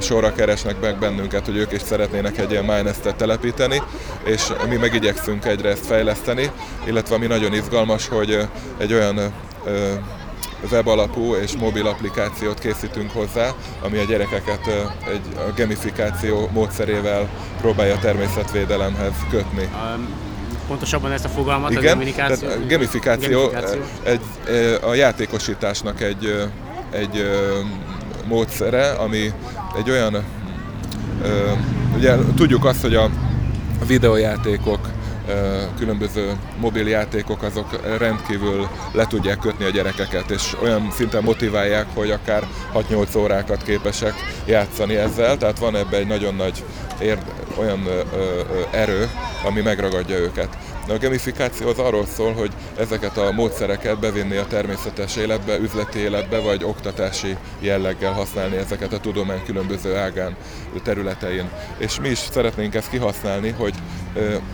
[0.01, 3.83] sorra keresnek meg bennünket, hogy ők is szeretnének egy ilyen MyNest-et telepíteni,
[4.25, 6.51] és mi meg igyekszünk egyre ezt fejleszteni,
[6.85, 8.49] illetve ami nagyon izgalmas, hogy
[8.79, 9.27] egy olyan ö,
[9.65, 9.93] ö,
[10.71, 13.51] web alapú és mobil applikációt készítünk hozzá,
[13.83, 14.67] ami a gyerekeket
[15.13, 17.29] egy a gamifikáció módszerével
[17.61, 19.69] próbálja természetvédelemhez kötni.
[19.95, 20.26] Um,
[20.67, 22.49] pontosabban ezt a fogalmat, a Igen, gamifikáció.
[22.49, 23.81] tehát a gamifikáció, gamifikáció.
[24.03, 24.21] Egy,
[24.83, 26.49] a játékosításnak egy,
[26.91, 27.59] egy ö,
[28.25, 29.33] módszere, ami
[29.77, 30.25] egy olyan,
[31.97, 33.11] ugye tudjuk azt, hogy a
[33.87, 34.79] videójátékok,
[35.29, 42.11] ö, különböző mobiljátékok azok rendkívül le tudják kötni a gyerekeket, és olyan szinten motiválják, hogy
[42.11, 42.43] akár
[42.75, 44.15] 6-8 órákat képesek
[44.47, 46.65] játszani ezzel, tehát van ebben egy nagyon nagy
[47.01, 47.23] érd,
[47.59, 48.41] olyan ö, ö,
[48.71, 49.11] erő,
[49.45, 50.49] ami megragadja őket.
[50.87, 55.99] De a gamifikáció az arról szól, hogy ezeket a módszereket bevinni a természetes életbe, üzleti
[55.99, 60.37] életbe, vagy oktatási jelleggel használni ezeket a tudomány különböző ágán,
[60.83, 61.51] területein.
[61.79, 63.75] És mi is szeretnénk ezt kihasználni, hogy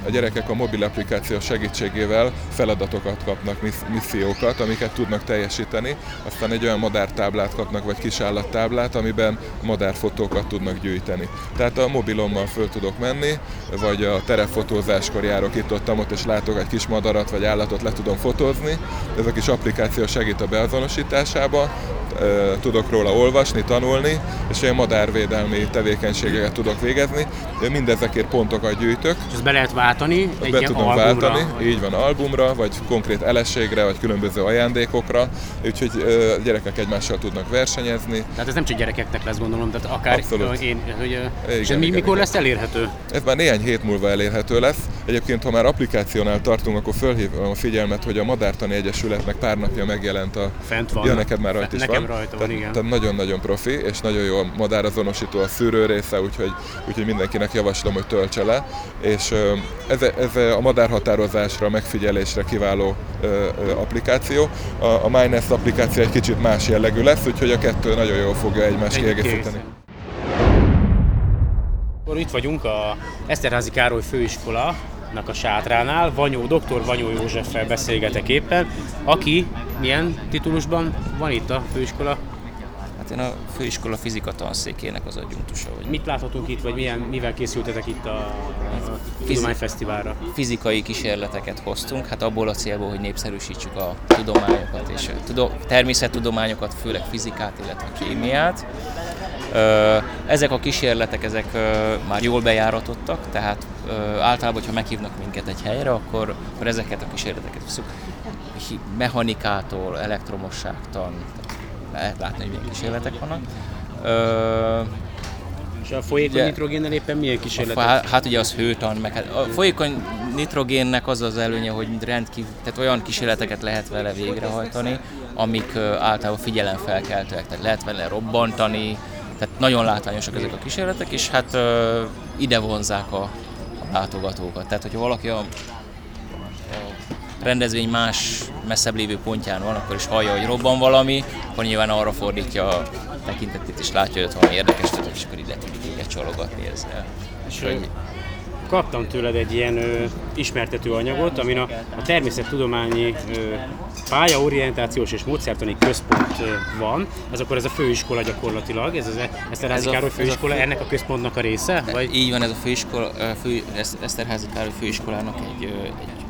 [0.06, 6.64] a gyerekek a mobil applikáció segítségével feladatokat kapnak, missz- missziókat, amiket tudnak teljesíteni, aztán egy
[6.64, 11.28] olyan madártáblát kapnak, vagy kisállattáblát, amiben madárfotókat tudnak gyűjteni.
[11.56, 13.32] Tehát a mobilommal föl tudok menni,
[13.80, 18.16] vagy a terepfotózáskor járok itt-ott, ott és látok egy kis madarat vagy állatot, le tudom
[18.16, 18.78] fotózni.
[19.18, 21.70] Ez a kis applikáció segít a beazonosításába,
[22.60, 24.20] tudok róla olvasni, tanulni,
[24.50, 27.26] és ilyen madárvédelmi tevékenységeket tudok végezni.
[27.70, 31.28] Mindezekért pontokat gyűjtök, És ezt be lehet váltani be egy ilyen tudom albumra.
[31.28, 35.28] váltani, így van, albumra, vagy konkrét elességre, vagy különböző ajándékokra,
[35.64, 35.90] úgyhogy
[36.38, 38.24] a gyerekek egymással tudnak versenyezni.
[38.32, 40.60] Tehát ez nem csak gyerekeknek lesz gondolom, tehát akár Abszolút.
[40.60, 42.18] én, hogy, Igen, és mi, igen, mikor igen.
[42.18, 42.88] lesz elérhető?
[43.10, 44.78] Ez már néhány hét múlva elérhető lesz.
[45.04, 45.66] Egyébként, ha már
[46.12, 50.50] applikációnál tartunk, akkor fölhívom a figyelmet, hogy a Madártani Egyesületnek pár napja megjelent a...
[50.60, 51.06] Fent van.
[51.06, 52.16] Ja, neked már rajta is Nekem van.
[52.16, 52.72] rajta van, tehát, igen.
[52.72, 56.52] Tehát nagyon-nagyon profi, és nagyon jó a madárazonosító a szűrő része, úgyhogy,
[56.88, 58.66] úgyhogy mindenkinek javaslom, hogy töltse le.
[59.00, 59.34] És
[59.88, 62.96] ez, ez a madárhatározásra, megfigyelésre kiváló
[63.76, 64.48] applikáció.
[64.78, 68.62] A, a MyNest applikáció egy kicsit más jellegű lesz, úgyhogy a kettő nagyon jól fogja
[68.64, 69.60] egymást Egy- kiegészíteni.
[72.04, 72.96] Akkor itt vagyunk a
[73.26, 74.74] Eszterházi Károly főiskola
[75.28, 76.84] a sátránál, Vanyó, dr.
[76.84, 78.70] Vanyó Józseffel beszélgetek éppen,
[79.04, 79.46] aki
[79.80, 82.16] milyen titulusban van itt a főiskola?
[83.02, 85.90] Hát én a főiskola fizika tanszékének az adjunktusa vagyok.
[85.90, 90.16] Mit láthatunk itt, vagy milyen, mivel készültetek itt a, a Tudományfesztiválra?
[90.34, 96.74] Fizikai kísérleteket hoztunk, hát abból a célból, hogy népszerűsítsük a tudományokat és a tudo- természettudományokat,
[96.74, 98.66] főleg fizikát, illetve kémiát.
[100.26, 101.46] Ezek a kísérletek ezek
[102.08, 103.66] már jól bejáratottak, tehát
[104.20, 107.84] általában, hogyha meghívnak minket egy helyre, akkor, akkor ezeket a kísérleteket veszük.
[108.68, 111.61] Hi- Mechanikától, elektromosságtan, tehát
[111.92, 113.40] lehet látni, hogy milyen kísérletek vannak.
[114.02, 114.80] Ö,
[115.84, 117.84] És a folyékony Ugye- nitrogénnel éppen milyen a kísérletek?
[117.84, 120.02] fá, hát ugye az hőtan, meg hát a folyékony
[120.34, 124.98] nitrogénnek az az előnye, hogy rendkívül, tehát olyan kísérleteket lehet vele végrehajtani,
[125.34, 128.98] amik általában figyelemfelkeltőek, tehát lehet vele robbantani,
[129.38, 132.02] tehát nagyon látványosak ezek a kísérletek, és hát ö,
[132.36, 133.30] ide vonzák a, a
[133.92, 134.66] látogatókat.
[134.66, 135.44] Tehát, hogyha valaki a, a
[137.42, 142.12] rendezvény más messzebb lévő pontján van, akkor is hallja, hogy robban valami, akkor nyilván arra
[142.12, 142.82] fordítja a
[143.24, 147.04] tekintetét, és látja, hogy ott valami érdekes, történik, és akkor ide tud téged csalogatni ezzel.
[147.48, 147.74] És, ö,
[148.68, 151.62] kaptam tőled egy ilyen ö, ismertető anyagot, amin a,
[151.98, 153.54] a természettudományi ö,
[154.08, 156.44] pályaorientációs és módszertani központ ö,
[156.78, 157.06] van.
[157.32, 159.18] Ez akkor ez a főiskola gyakorlatilag, ez az
[159.50, 161.84] Eszterházi Ez a- Károly ez a főiskola, fő- ennek a központnak a része?
[161.92, 162.14] Vagy?
[162.16, 163.10] Így van, ez a főiskola,
[163.42, 166.21] fő, Esz- Eszterházi Károly főiskolának egy, egy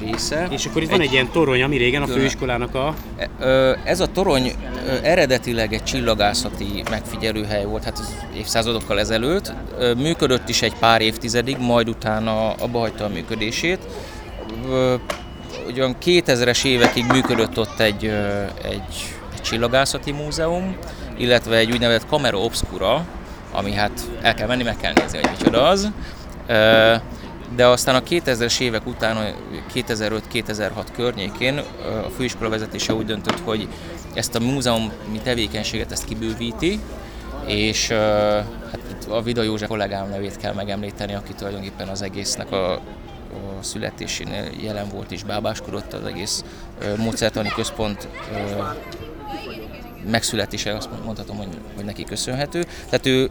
[0.00, 0.46] része.
[0.50, 2.94] És akkor itt van egy ilyen torony, ami régen a főiskolának a...
[3.16, 4.52] E- Ez a torony
[5.02, 9.52] eredetileg egy csillagászati megfigyelőhely volt, hát az évszázadokkal ezelőtt.
[9.96, 13.78] Működött is egy pár évtizedig, majd utána abba hagyta a működését.
[15.66, 18.04] Ugyan 2000-es évekig működött ott egy,
[18.62, 20.76] egy, egy csillagászati múzeum,
[21.16, 23.04] illetve egy úgynevezett Camera Obscura,
[23.52, 25.90] ami hát el kell menni, meg kell nézni, hogy micsoda az.
[27.56, 29.24] De aztán a 2000-es évek után, a
[29.74, 31.58] 2005-2006 környékén
[32.04, 33.68] a főiskola vezetése úgy döntött, hogy
[34.14, 36.80] ezt a múzeumi tevékenységet ezt kibővíti,
[37.46, 42.72] és hát itt a Vida József kollégám nevét kell megemlíteni, aki tulajdonképpen az egésznek a,
[42.72, 42.80] a
[43.60, 46.44] születésénél jelen volt és bábáskodott az egész
[46.96, 48.08] módszertani központ
[50.10, 52.64] megszületése, azt mondhatom, hogy, hogy neki köszönhető.
[52.90, 53.30] Tehát ő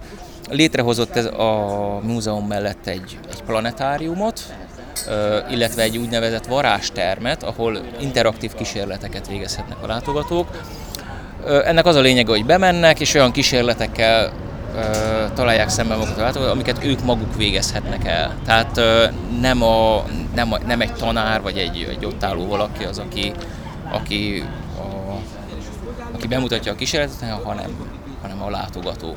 [0.49, 4.41] létrehozott ez a múzeum mellett egy, egy planetáriumot,
[5.49, 10.47] illetve egy úgynevezett varázstermet, ahol interaktív kísérleteket végezhetnek a látogatók.
[11.65, 14.31] Ennek az a lényege, hogy bemennek, és olyan kísérletekkel
[15.33, 18.35] találják szemben magukat a látogatók, amiket ők maguk végezhetnek el.
[18.45, 18.81] Tehát
[19.41, 20.03] nem, a,
[20.35, 23.31] nem, a, nem egy tanár, vagy egy, egy ott álló valaki az, aki,
[23.91, 24.43] aki,
[24.77, 25.13] a,
[26.13, 27.69] aki bemutatja a kísérletet, hanem
[28.41, 29.15] a látogató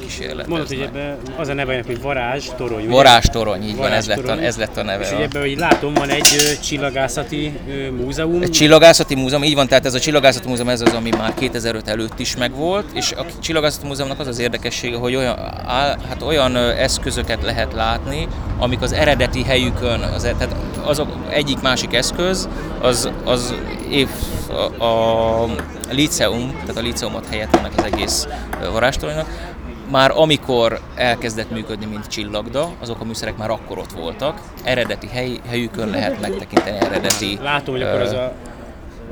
[0.00, 0.46] kísérleteznek.
[0.46, 2.88] Mondod, hogy ebben az a neve, hogy varázs torony.
[2.88, 5.04] Varázs torony, így van, ez lett, a, ez lett a neve.
[5.04, 8.42] És ugye ebben, hogy látom, van egy ö, csillagászati ö, múzeum.
[8.42, 11.88] Egy csillagászati múzeum, így van, tehát ez a csillagászati múzeum ez az, ami már 2005
[11.88, 15.36] előtt is megvolt, és a csillagászati múzeumnak az az érdekessége, hogy olyan,
[16.08, 20.54] hát olyan eszközöket lehet látni, amik az eredeti helyükön, az, e- tehát
[20.84, 22.48] azok egyik másik eszköz,
[22.80, 23.54] az, az
[23.90, 24.08] év,
[24.78, 25.46] a, a
[25.90, 28.26] liceum, tehát a liceumot helyett ennek az egész
[28.72, 29.26] varázstolajnak,
[29.90, 34.40] már amikor elkezdett működni, mint csillagda, azok a műszerek már akkor ott voltak.
[34.64, 37.38] Eredeti hely, helyükön lehet megtekinteni eredeti...
[37.42, 38.32] Látom, hogy akkor az a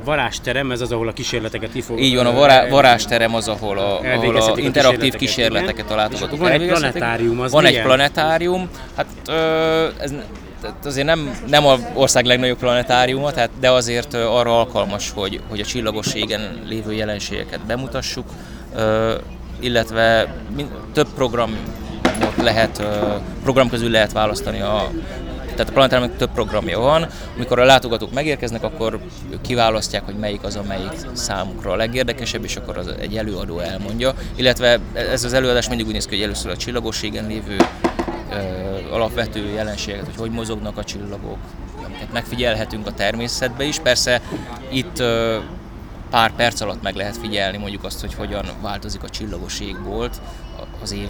[0.03, 1.99] varázsterem, ez az, ahol a kísérleteket kifog.
[1.99, 6.39] Így van, a vará, varázsterem az, ahol a, ahol a interaktív kísérleteket, kísérleteket a látogatók
[6.39, 7.77] Van egy planetárium, az Van milyen?
[7.77, 10.13] egy planetárium, hát ö, ez
[10.61, 15.59] tehát azért nem, nem a ország legnagyobb planetáriuma, tehát, de azért arra alkalmas, hogy, hogy
[15.59, 18.25] a csillagosségen lévő jelenségeket bemutassuk,
[19.59, 20.35] illetve
[20.93, 22.83] több programot lehet,
[23.43, 24.91] program közül lehet választani a
[25.45, 28.99] tehát a planetáriumnak több programja van, amikor a látogatók megérkeznek, akkor
[29.41, 34.13] kiválasztják, hogy melyik az, amelyik számukra a legérdekesebb, és akkor az egy előadó elmondja.
[34.35, 37.57] Illetve ez az előadás mindig úgy néz ki, hogy először a csillagosségen lévő
[38.91, 41.37] alapvető jelenségeket, hogy hogy mozognak a csillagok,
[41.85, 43.79] amiket megfigyelhetünk a természetben is.
[43.79, 44.21] Persze
[44.69, 45.03] itt
[46.09, 50.21] pár perc alatt meg lehet figyelni mondjuk azt, hogy hogyan változik a csillagos égbolt
[50.81, 51.07] az év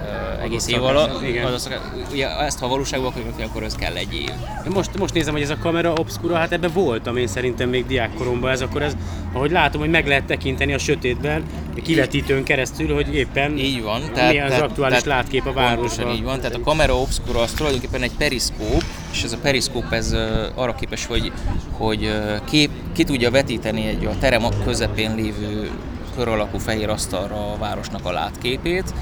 [0.00, 1.22] uh, egész év alatt.
[1.44, 1.70] Az,
[2.12, 4.30] ugye ezt ha valóságban akarjuk, akkor ez kell egy év.
[4.74, 8.50] Most, most nézem, hogy ez a kamera obscura, hát ebben voltam én szerintem még diákkoromban
[8.50, 8.96] ez, akkor ez,
[9.32, 11.44] ahogy látom, hogy meg lehet tekinteni a sötétben,
[11.82, 16.14] kivetítőn keresztül, hogy éppen így van, tehát, mi az tehát, aktuális tehát, látkép a városban.
[16.14, 20.14] Így van, tehát a kamera obscura az tulajdonképpen egy periszkóp, és ez a periszkóp ez
[20.54, 21.32] arra képes, hogy,
[21.72, 22.12] hogy
[22.44, 25.70] kép, ki tudja vetíteni egy a terem közepén lévő
[26.16, 28.94] kör alakú fehér asztalra a városnak a látképét,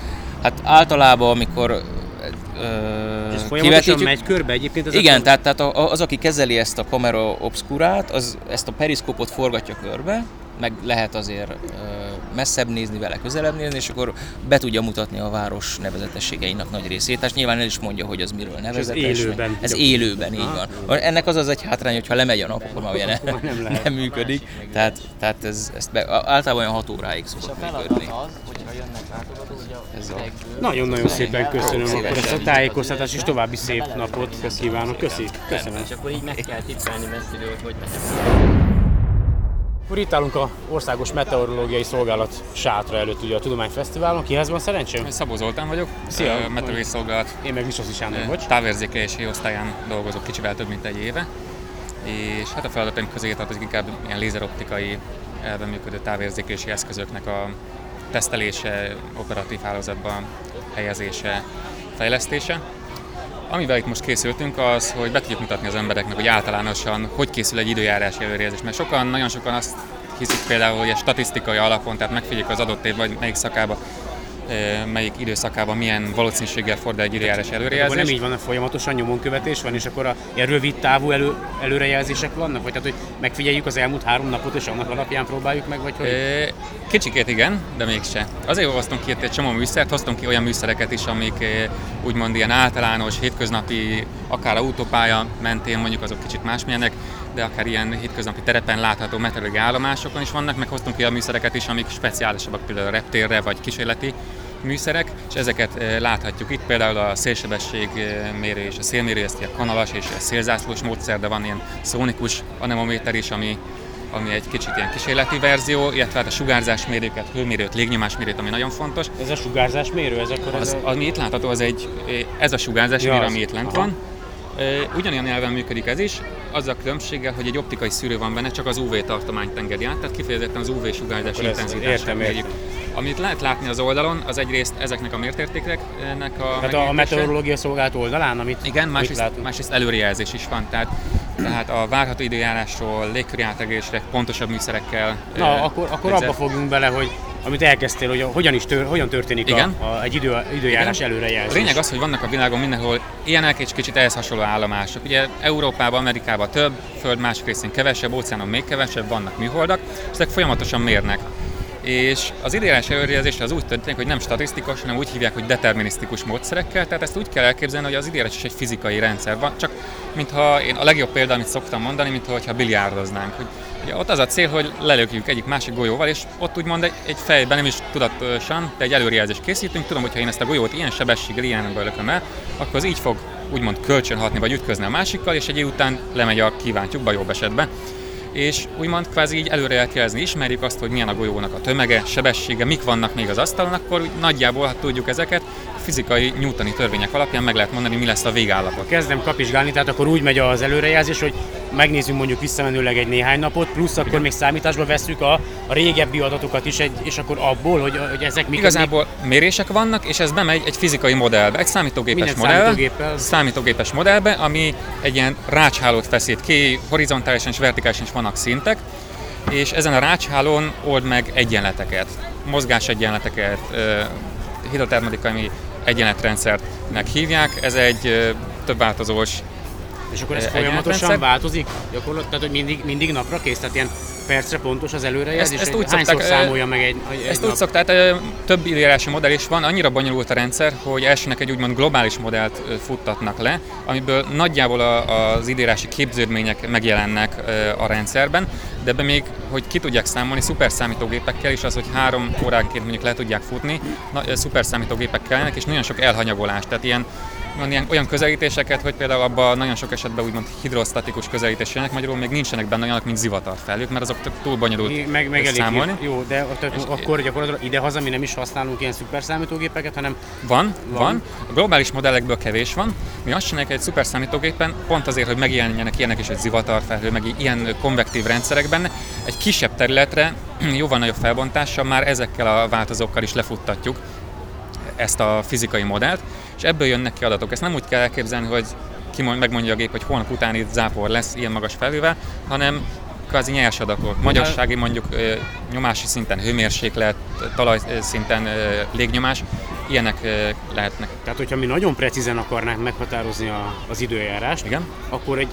[0.42, 1.82] Hát általában, amikor
[3.34, 4.86] ez folyamatosan megy körbe egyébként?
[4.86, 9.30] Ez igen, tehát, tehát az, aki kezeli ezt a kamera obscurát, az ezt a periszkópot
[9.30, 10.24] forgatja körbe,
[10.61, 11.52] meg lehet azért
[12.34, 14.12] messzebb nézni vele, közelebb nézni, és akkor
[14.48, 17.20] be tudja mutatni a város nevezetességeinek nagy részét.
[17.20, 19.02] Tehát nyilván el is mondja, hogy az miről nevezetes.
[19.02, 19.59] ez élőben.
[19.61, 20.48] Ez élőben, így
[20.86, 20.98] van.
[20.98, 23.92] Ennek az az egy hátrány, hogy ha lemegy a nap, akkor már ugye nem, nem,
[23.92, 24.46] működik.
[24.72, 28.04] Tehát, tehát ez, ezt be, általában olyan 6 óráig szokott működni.
[28.04, 28.30] Hogyha.
[30.61, 34.98] Nagyon-nagyon szépen köszönöm akkor ezt a tájékoztatást, és további szép napot kívánok.
[34.98, 35.24] Köszi.
[35.48, 35.82] Köszönöm.
[35.84, 37.74] És akkor így meg kell tippelni messziről, hogy
[39.89, 44.22] akkor itt állunk a Országos Meteorológiai Szolgálat sátra előtt ugye a Tudományfesztiválon.
[44.22, 45.11] Kihez van szerencsém?
[45.11, 46.34] Szabó Zoltán vagyok, Szia!
[46.34, 47.36] Meteorológiai Szolgálat.
[47.43, 48.47] Én meg Misoszi Sándor vagy.
[48.47, 51.26] Távérzékelési osztályán dolgozok kicsivel több mint egy éve.
[52.05, 54.99] És hát a feladataim közé tartozik inkább ilyen lézeroptikai
[55.43, 57.49] elven működő távérzékelési eszközöknek a
[58.11, 60.24] tesztelése, operatív hálózatban
[60.74, 61.45] helyezése,
[61.97, 62.61] fejlesztése.
[63.51, 67.59] Amivel itt most készültünk az, hogy be tudjuk mutatni az embereknek, hogy általánosan hogy készül
[67.59, 68.62] egy időjárási előrejelzés.
[68.62, 69.76] Mert sokan, nagyon sokan azt
[70.18, 73.78] hiszik például, hogy a statisztikai alapon, tehát megfigyeljük az adott évben, melyik szakába
[74.92, 77.96] melyik időszakában milyen valószínűséggel fordul egy időjárás előrejelzés.
[77.96, 82.62] Nem így van, a folyamatosan nyomonkövetés van, és akkor a rövid távú elő, előrejelzések vannak?
[82.62, 86.09] Vagy tehát, hogy megfigyeljük az elmúlt három napot, és annak alapján próbáljuk meg, vagy hogy?
[86.90, 88.26] Kicsikét igen, de mégse.
[88.46, 91.44] Azért hoztunk ki egy csomó műszert, hoztunk ki olyan műszereket is, amik
[92.03, 96.92] úgymond ilyen általános, hétköznapi, akár autópálya mentén mondjuk azok kicsit másmilyenek,
[97.35, 101.66] de akár ilyen hétköznapi terepen látható meteorológiai állomásokon is vannak, meg hoztunk a műszereket is,
[101.66, 104.14] amik speciálisabbak, például a reptérre vagy kísérleti
[104.61, 109.91] műszerek, és ezeket eh, láthatjuk itt, például a szélsebességmérő és a szélmérő, ezt a kanalas
[109.93, 113.59] és a szélzászlós módszer, de van ilyen szónikus anemométer is, ami
[114.12, 119.07] ami egy kicsit ilyen kísérleti verzió, illetve hát a sugárzásmérőket, hőmérőt, légnyomásmérőt, ami nagyon fontos.
[119.20, 122.57] Ez a sugárzásmérő, ez akkor az, az, ami itt látható, az egy, eh, ez a
[122.57, 123.76] sugárzásmérő, ja, ami itt lent Aha.
[123.76, 123.97] van.
[124.59, 126.20] Eh, ugyanilyen nyelven működik ez is,
[126.52, 129.96] az a különbséggel, hogy egy optikai szűrő van benne, csak az UV tartományt engedi át,
[129.96, 132.46] tehát kifejezetten az UV sugárzás intenzitását mérjük.
[132.94, 137.94] Amit lehet látni az oldalon, az egyrészt ezeknek a mértértékeknek a Tehát a meteorológia szolgálat
[137.94, 140.88] oldalán, amit Igen, másrészt, másrészt előrejelzés is van, tehát,
[141.36, 145.16] tehát a várható időjárásról, légköri átregésre pontosabb műszerekkel.
[145.36, 147.11] Na, akkor, akkor abba fogjunk bele, hogy
[147.49, 149.74] amit elkezdtél, hogy hogyan is tör, hogyan történik Igen.
[149.80, 151.11] A, a, egy idő, időjárás Igen.
[151.11, 151.55] előrejelzés.
[151.55, 155.05] A lényeg az, hogy vannak a világon mindenhol ilyenek és kicsit ehhez hasonló állomások.
[155.05, 160.28] Ugye Európában, Amerikában több, Föld másik részén kevesebb, óceánon még kevesebb, vannak műholdak, és ezek
[160.28, 161.18] folyamatosan mérnek.
[161.89, 166.24] És az időjárás előrejelzés az úgy történik, hogy nem statisztikus, hanem úgy hívják, hogy determinisztikus
[166.24, 169.70] módszerekkel, tehát ezt úgy kell elképzelni, hogy az időjárás is egy fizikai rendszer van, csak
[170.14, 173.34] mintha én a legjobb példa, amit szoktam mondani, mintha biliárdoznánk.
[173.34, 173.47] Hogy
[173.84, 177.16] ugye ott az a cél, hogy lelökjük egyik másik golyóval, és ott úgymond egy, egy
[177.18, 179.86] fejben, nem is tudatosan, de egy előrejelzést készítünk.
[179.86, 182.22] Tudom, hogy ha én ezt a golyót ilyen sebességgel, ilyen lököm el,
[182.57, 183.16] akkor az így fog
[183.53, 187.68] úgymond kölcsönhatni, vagy ütközni a másikkal, és egy után lemegy a kívántjukba jobb esetben
[188.39, 192.64] és úgymond kvázi így előre elkelezni, ismerjük azt, hogy milyen a golyónak a tömege, sebessége,
[192.64, 195.43] mik vannak még az asztalon, akkor úgy nagyjából, ha tudjuk ezeket,
[195.76, 198.89] a fizikai newtoni törvények alapján meg lehet mondani, mi lesz a végállapot.
[198.89, 201.32] Kezdem kapizsgálni, tehát akkor úgy megy az előrejelzés, hogy
[201.76, 204.20] megnézzünk mondjuk visszamenőleg egy néhány napot, plusz akkor Igen.
[204.20, 205.32] még számításba vesszük a,
[205.66, 208.59] a régebbi adatokat is, egy, és akkor abból, hogy, hogy ezek mik.
[208.59, 213.18] Igazából mérések vannak, és ez bemegy egy fizikai modellbe, egy számítógépes Minden számítógéppel.
[213.18, 218.79] számítógépes modellbe, ami egy ilyen rácshálót feszít ki, horizontálisan és vertikálisan is vannak szintek,
[219.51, 222.07] és ezen a rácshálón old meg egyenleteket,
[222.45, 224.01] mozgásegyenleteket, ö,
[224.70, 225.51] hidrotermodikai
[225.85, 227.51] egyenletrendszernek hívják.
[227.62, 229.39] Ez egy több változós
[230.11, 231.66] És akkor ez Egy folyamatosan változik?
[231.92, 233.90] Gyakorlatilag, tehát hogy mindig, mindig napra kész, tehát ilyen
[234.26, 235.61] percre pontos az előrejelzés?
[235.61, 237.50] Ezt- ezt úgy szokták, számolja meg egy, egy, Ezt nap?
[237.50, 241.50] úgy szokták, tehát több időjárási modell is van, annyira bonyolult a rendszer, hogy elsőnek egy
[241.50, 247.34] úgymond globális modellt futtatnak le, amiből nagyjából a, az időjárási képződmények megjelennek
[247.78, 248.48] a rendszerben,
[248.84, 253.12] de ebbe még, hogy ki tudják számolni, szuperszámítógépekkel is az, hogy három óránként mondjuk le
[253.14, 253.80] tudják futni,
[254.12, 257.04] na, ö, szuperszámítógépek kellenek, és nagyon sok elhanyagolás, tehát ilyen
[257.59, 262.16] van ilyen, olyan közelítéseket, hogy például abban nagyon sok esetben úgymond hidrostatikus közelítés jönnek, magyarul
[262.16, 265.92] még nincsenek benne olyanok, mint zivatarfelhők, mert azok túl bonyolult meg, meg elég számolni.
[266.00, 270.74] Jó, de tehát És- akkor gyakorlatilag idehaza mi nem is használunk ilyen szuperszámítógépeket, hanem Van,
[270.90, 270.98] Van.
[271.02, 272.94] van, A globális modellekből kevés van.
[273.24, 277.22] Mi azt csináljuk egy szuper számítógépen, pont azért, hogy megjelenjenek ilyenek is egy zivatarfelhő, meg
[277.36, 278.90] ilyen konvektív rendszerek benne,
[279.24, 280.34] egy kisebb területre
[280.80, 284.00] jóval nagyobb felbontással már ezekkel a változókkal is lefuttatjuk
[284.96, 286.20] ezt a fizikai modellt,
[286.59, 287.52] és ebből jönnek ki adatok.
[287.52, 288.64] Ezt nem úgy kell elképzelni, hogy
[289.14, 292.16] ki mond- megmondja a gép, hogy holnap után itt zápor lesz ilyen magas felhővel,
[292.48, 292.86] hanem
[293.28, 294.22] kvázi nyers adatok.
[294.22, 295.04] Magyarsági mondjuk
[295.72, 297.14] nyomási szinten hőmérséklet,
[297.56, 299.44] talajszinten ö, légnyomás,
[299.88, 300.18] ilyenek
[300.74, 301.09] lehetnek.
[301.22, 304.86] Tehát, hogyha mi nagyon precízen akarnánk meghatározni a, az időjárást, Igen.
[305.09, 305.48] akkor egy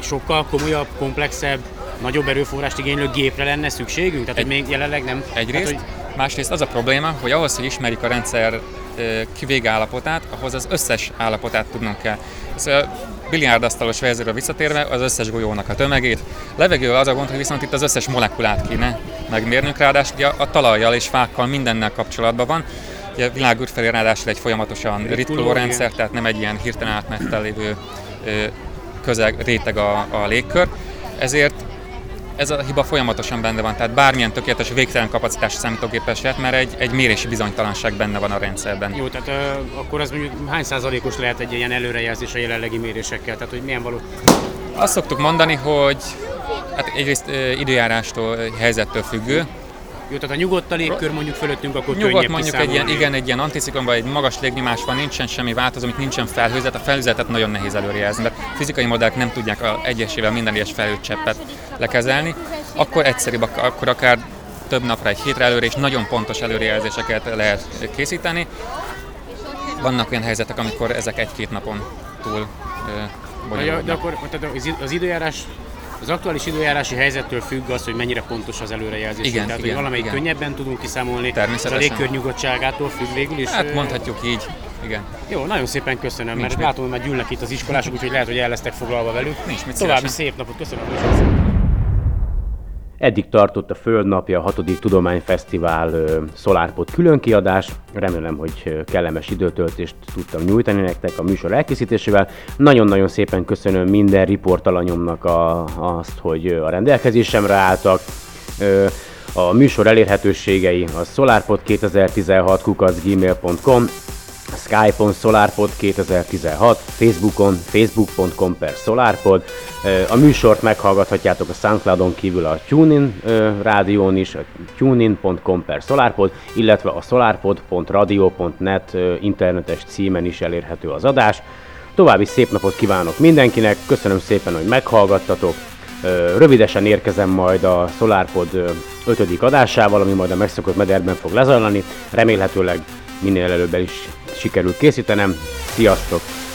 [0.00, 1.60] sokkal komolyabb, komplexebb,
[2.02, 4.24] nagyobb erőforrást igénylő gépre lenne szükségünk?
[4.24, 5.24] Tehát, hogy még jelenleg nem...
[5.32, 8.60] Egyrészt, Tehát, hogy másrészt az a probléma, hogy ahhoz, hogy ismerjük a rendszer
[8.96, 12.18] ö, kivégállapotát, ahhoz az összes állapotát tudnunk kell.
[12.56, 12.92] Ez a
[13.30, 16.18] biliárdasztalos verzióra visszatérve az összes golyónak a tömegét.
[16.56, 18.98] Levegővel az a gond, hogy viszont itt az összes molekulát kéne
[19.30, 22.64] megmérnünk, ráadásul ugye a talajjal és fákkal mindennel kapcsolatban van.
[23.14, 27.42] Ugye a világűr felé ráadásul egy folyamatosan Ritkuló, rendszer, tehát nem egy ilyen hirtelen átmettel
[27.42, 27.76] lévő
[29.04, 30.68] közeg, réteg a, a légkör.
[31.18, 31.54] Ezért
[32.36, 36.74] ez a hiba folyamatosan benne van, tehát bármilyen tökéletes végtelen kapacitás számítógépes lehet, mert egy,
[36.78, 38.94] egy mérési bizonytalanság benne van a rendszerben.
[38.94, 43.36] Jó, tehát ö, akkor az mondjuk hány százalékos lehet egy ilyen előrejelzés a jelenlegi mérésekkel?
[43.36, 44.00] Tehát, hogy milyen való...
[44.74, 46.02] Azt szoktuk mondani, hogy
[46.76, 49.46] hát egyrészt ö, időjárástól, helyzettől függő.
[50.08, 53.26] Jó, tehát a nyugodt a légkör mondjuk fölöttünk, akkor Nyugodt mondjuk egy ilyen, igen, egy
[53.26, 57.50] ilyen anticiklonban egy magas légnyomás van, nincsen semmi változó, amit nincsen felhőzet, a felhőzetet nagyon
[57.50, 61.36] nehéz előrejelzni, mert fizikai modellek nem tudják a egyesével minden egyes felhőcseppet
[61.76, 62.34] lekezelni,
[62.74, 64.18] akkor egyszerűbb, ak- akkor akár
[64.68, 68.46] több napra, egy hétre előre, és nagyon pontos előrejelzéseket lehet készíteni.
[69.80, 71.82] Vannak olyan helyzetek, amikor ezek egy-két napon
[72.22, 72.46] túl
[72.88, 73.10] ö, De,
[73.48, 73.88] bonyolulnak.
[73.98, 75.36] akkor tehát az időjárás
[76.02, 79.26] az aktuális időjárási helyzettől függ az, hogy mennyire pontos az előrejelzés.
[79.26, 80.16] Igen, Tehát, igen, hogy valamelyik igen.
[80.16, 81.78] könnyebben tudunk kiszámolni, és a Természetesen.
[81.78, 83.48] légkör nyugodtságától függ végül is.
[83.48, 84.42] Hát mondhatjuk így,
[84.84, 85.04] igen.
[85.28, 86.66] Jó, nagyon szépen köszönöm, Nincs mert mit.
[86.66, 89.46] látom, hogy már gyűlnek itt az iskolások, úgyhogy lehet, hogy el lesztek foglalva velük.
[89.46, 90.84] Nincs mit, További szép napot, köszönöm.
[90.88, 91.45] köszönöm.
[92.98, 94.64] Eddig tartott a Földnapja, a 6.
[94.80, 97.68] Tudományfesztivál ö, SolarPod különkiadás.
[97.94, 102.28] Remélem, hogy kellemes időtöltést tudtam nyújtani nektek a műsor elkészítésével.
[102.56, 108.00] Nagyon-nagyon szépen köszönöm minden riportalanyomnak a, azt, hogy a rendelkezésemre álltak.
[109.34, 113.84] A műsor elérhetőségei a solarpod2016 kukacgmail.com
[114.54, 119.44] Skype-on SolarPod 2016, Facebookon facebook.com per SolarPod.
[120.08, 123.22] A műsort meghallgathatjátok a Soundcloudon kívül a TuneIn
[123.62, 124.40] rádión is, a
[124.76, 131.42] tunein.com per SolarPod, illetve a solarpod.radio.net internetes címen is elérhető az adás.
[131.94, 135.54] További szép napot kívánok mindenkinek, köszönöm szépen, hogy meghallgattatok.
[136.38, 138.70] Rövidesen érkezem majd a SolarPod ö,
[139.06, 141.82] ötödik adásával, ami majd a megszokott mederben fog lezajlani.
[142.10, 142.84] Remélhetőleg
[143.20, 144.08] minél előbb el is
[144.38, 145.36] sikerül készítenem.
[145.74, 146.45] Sziasztok!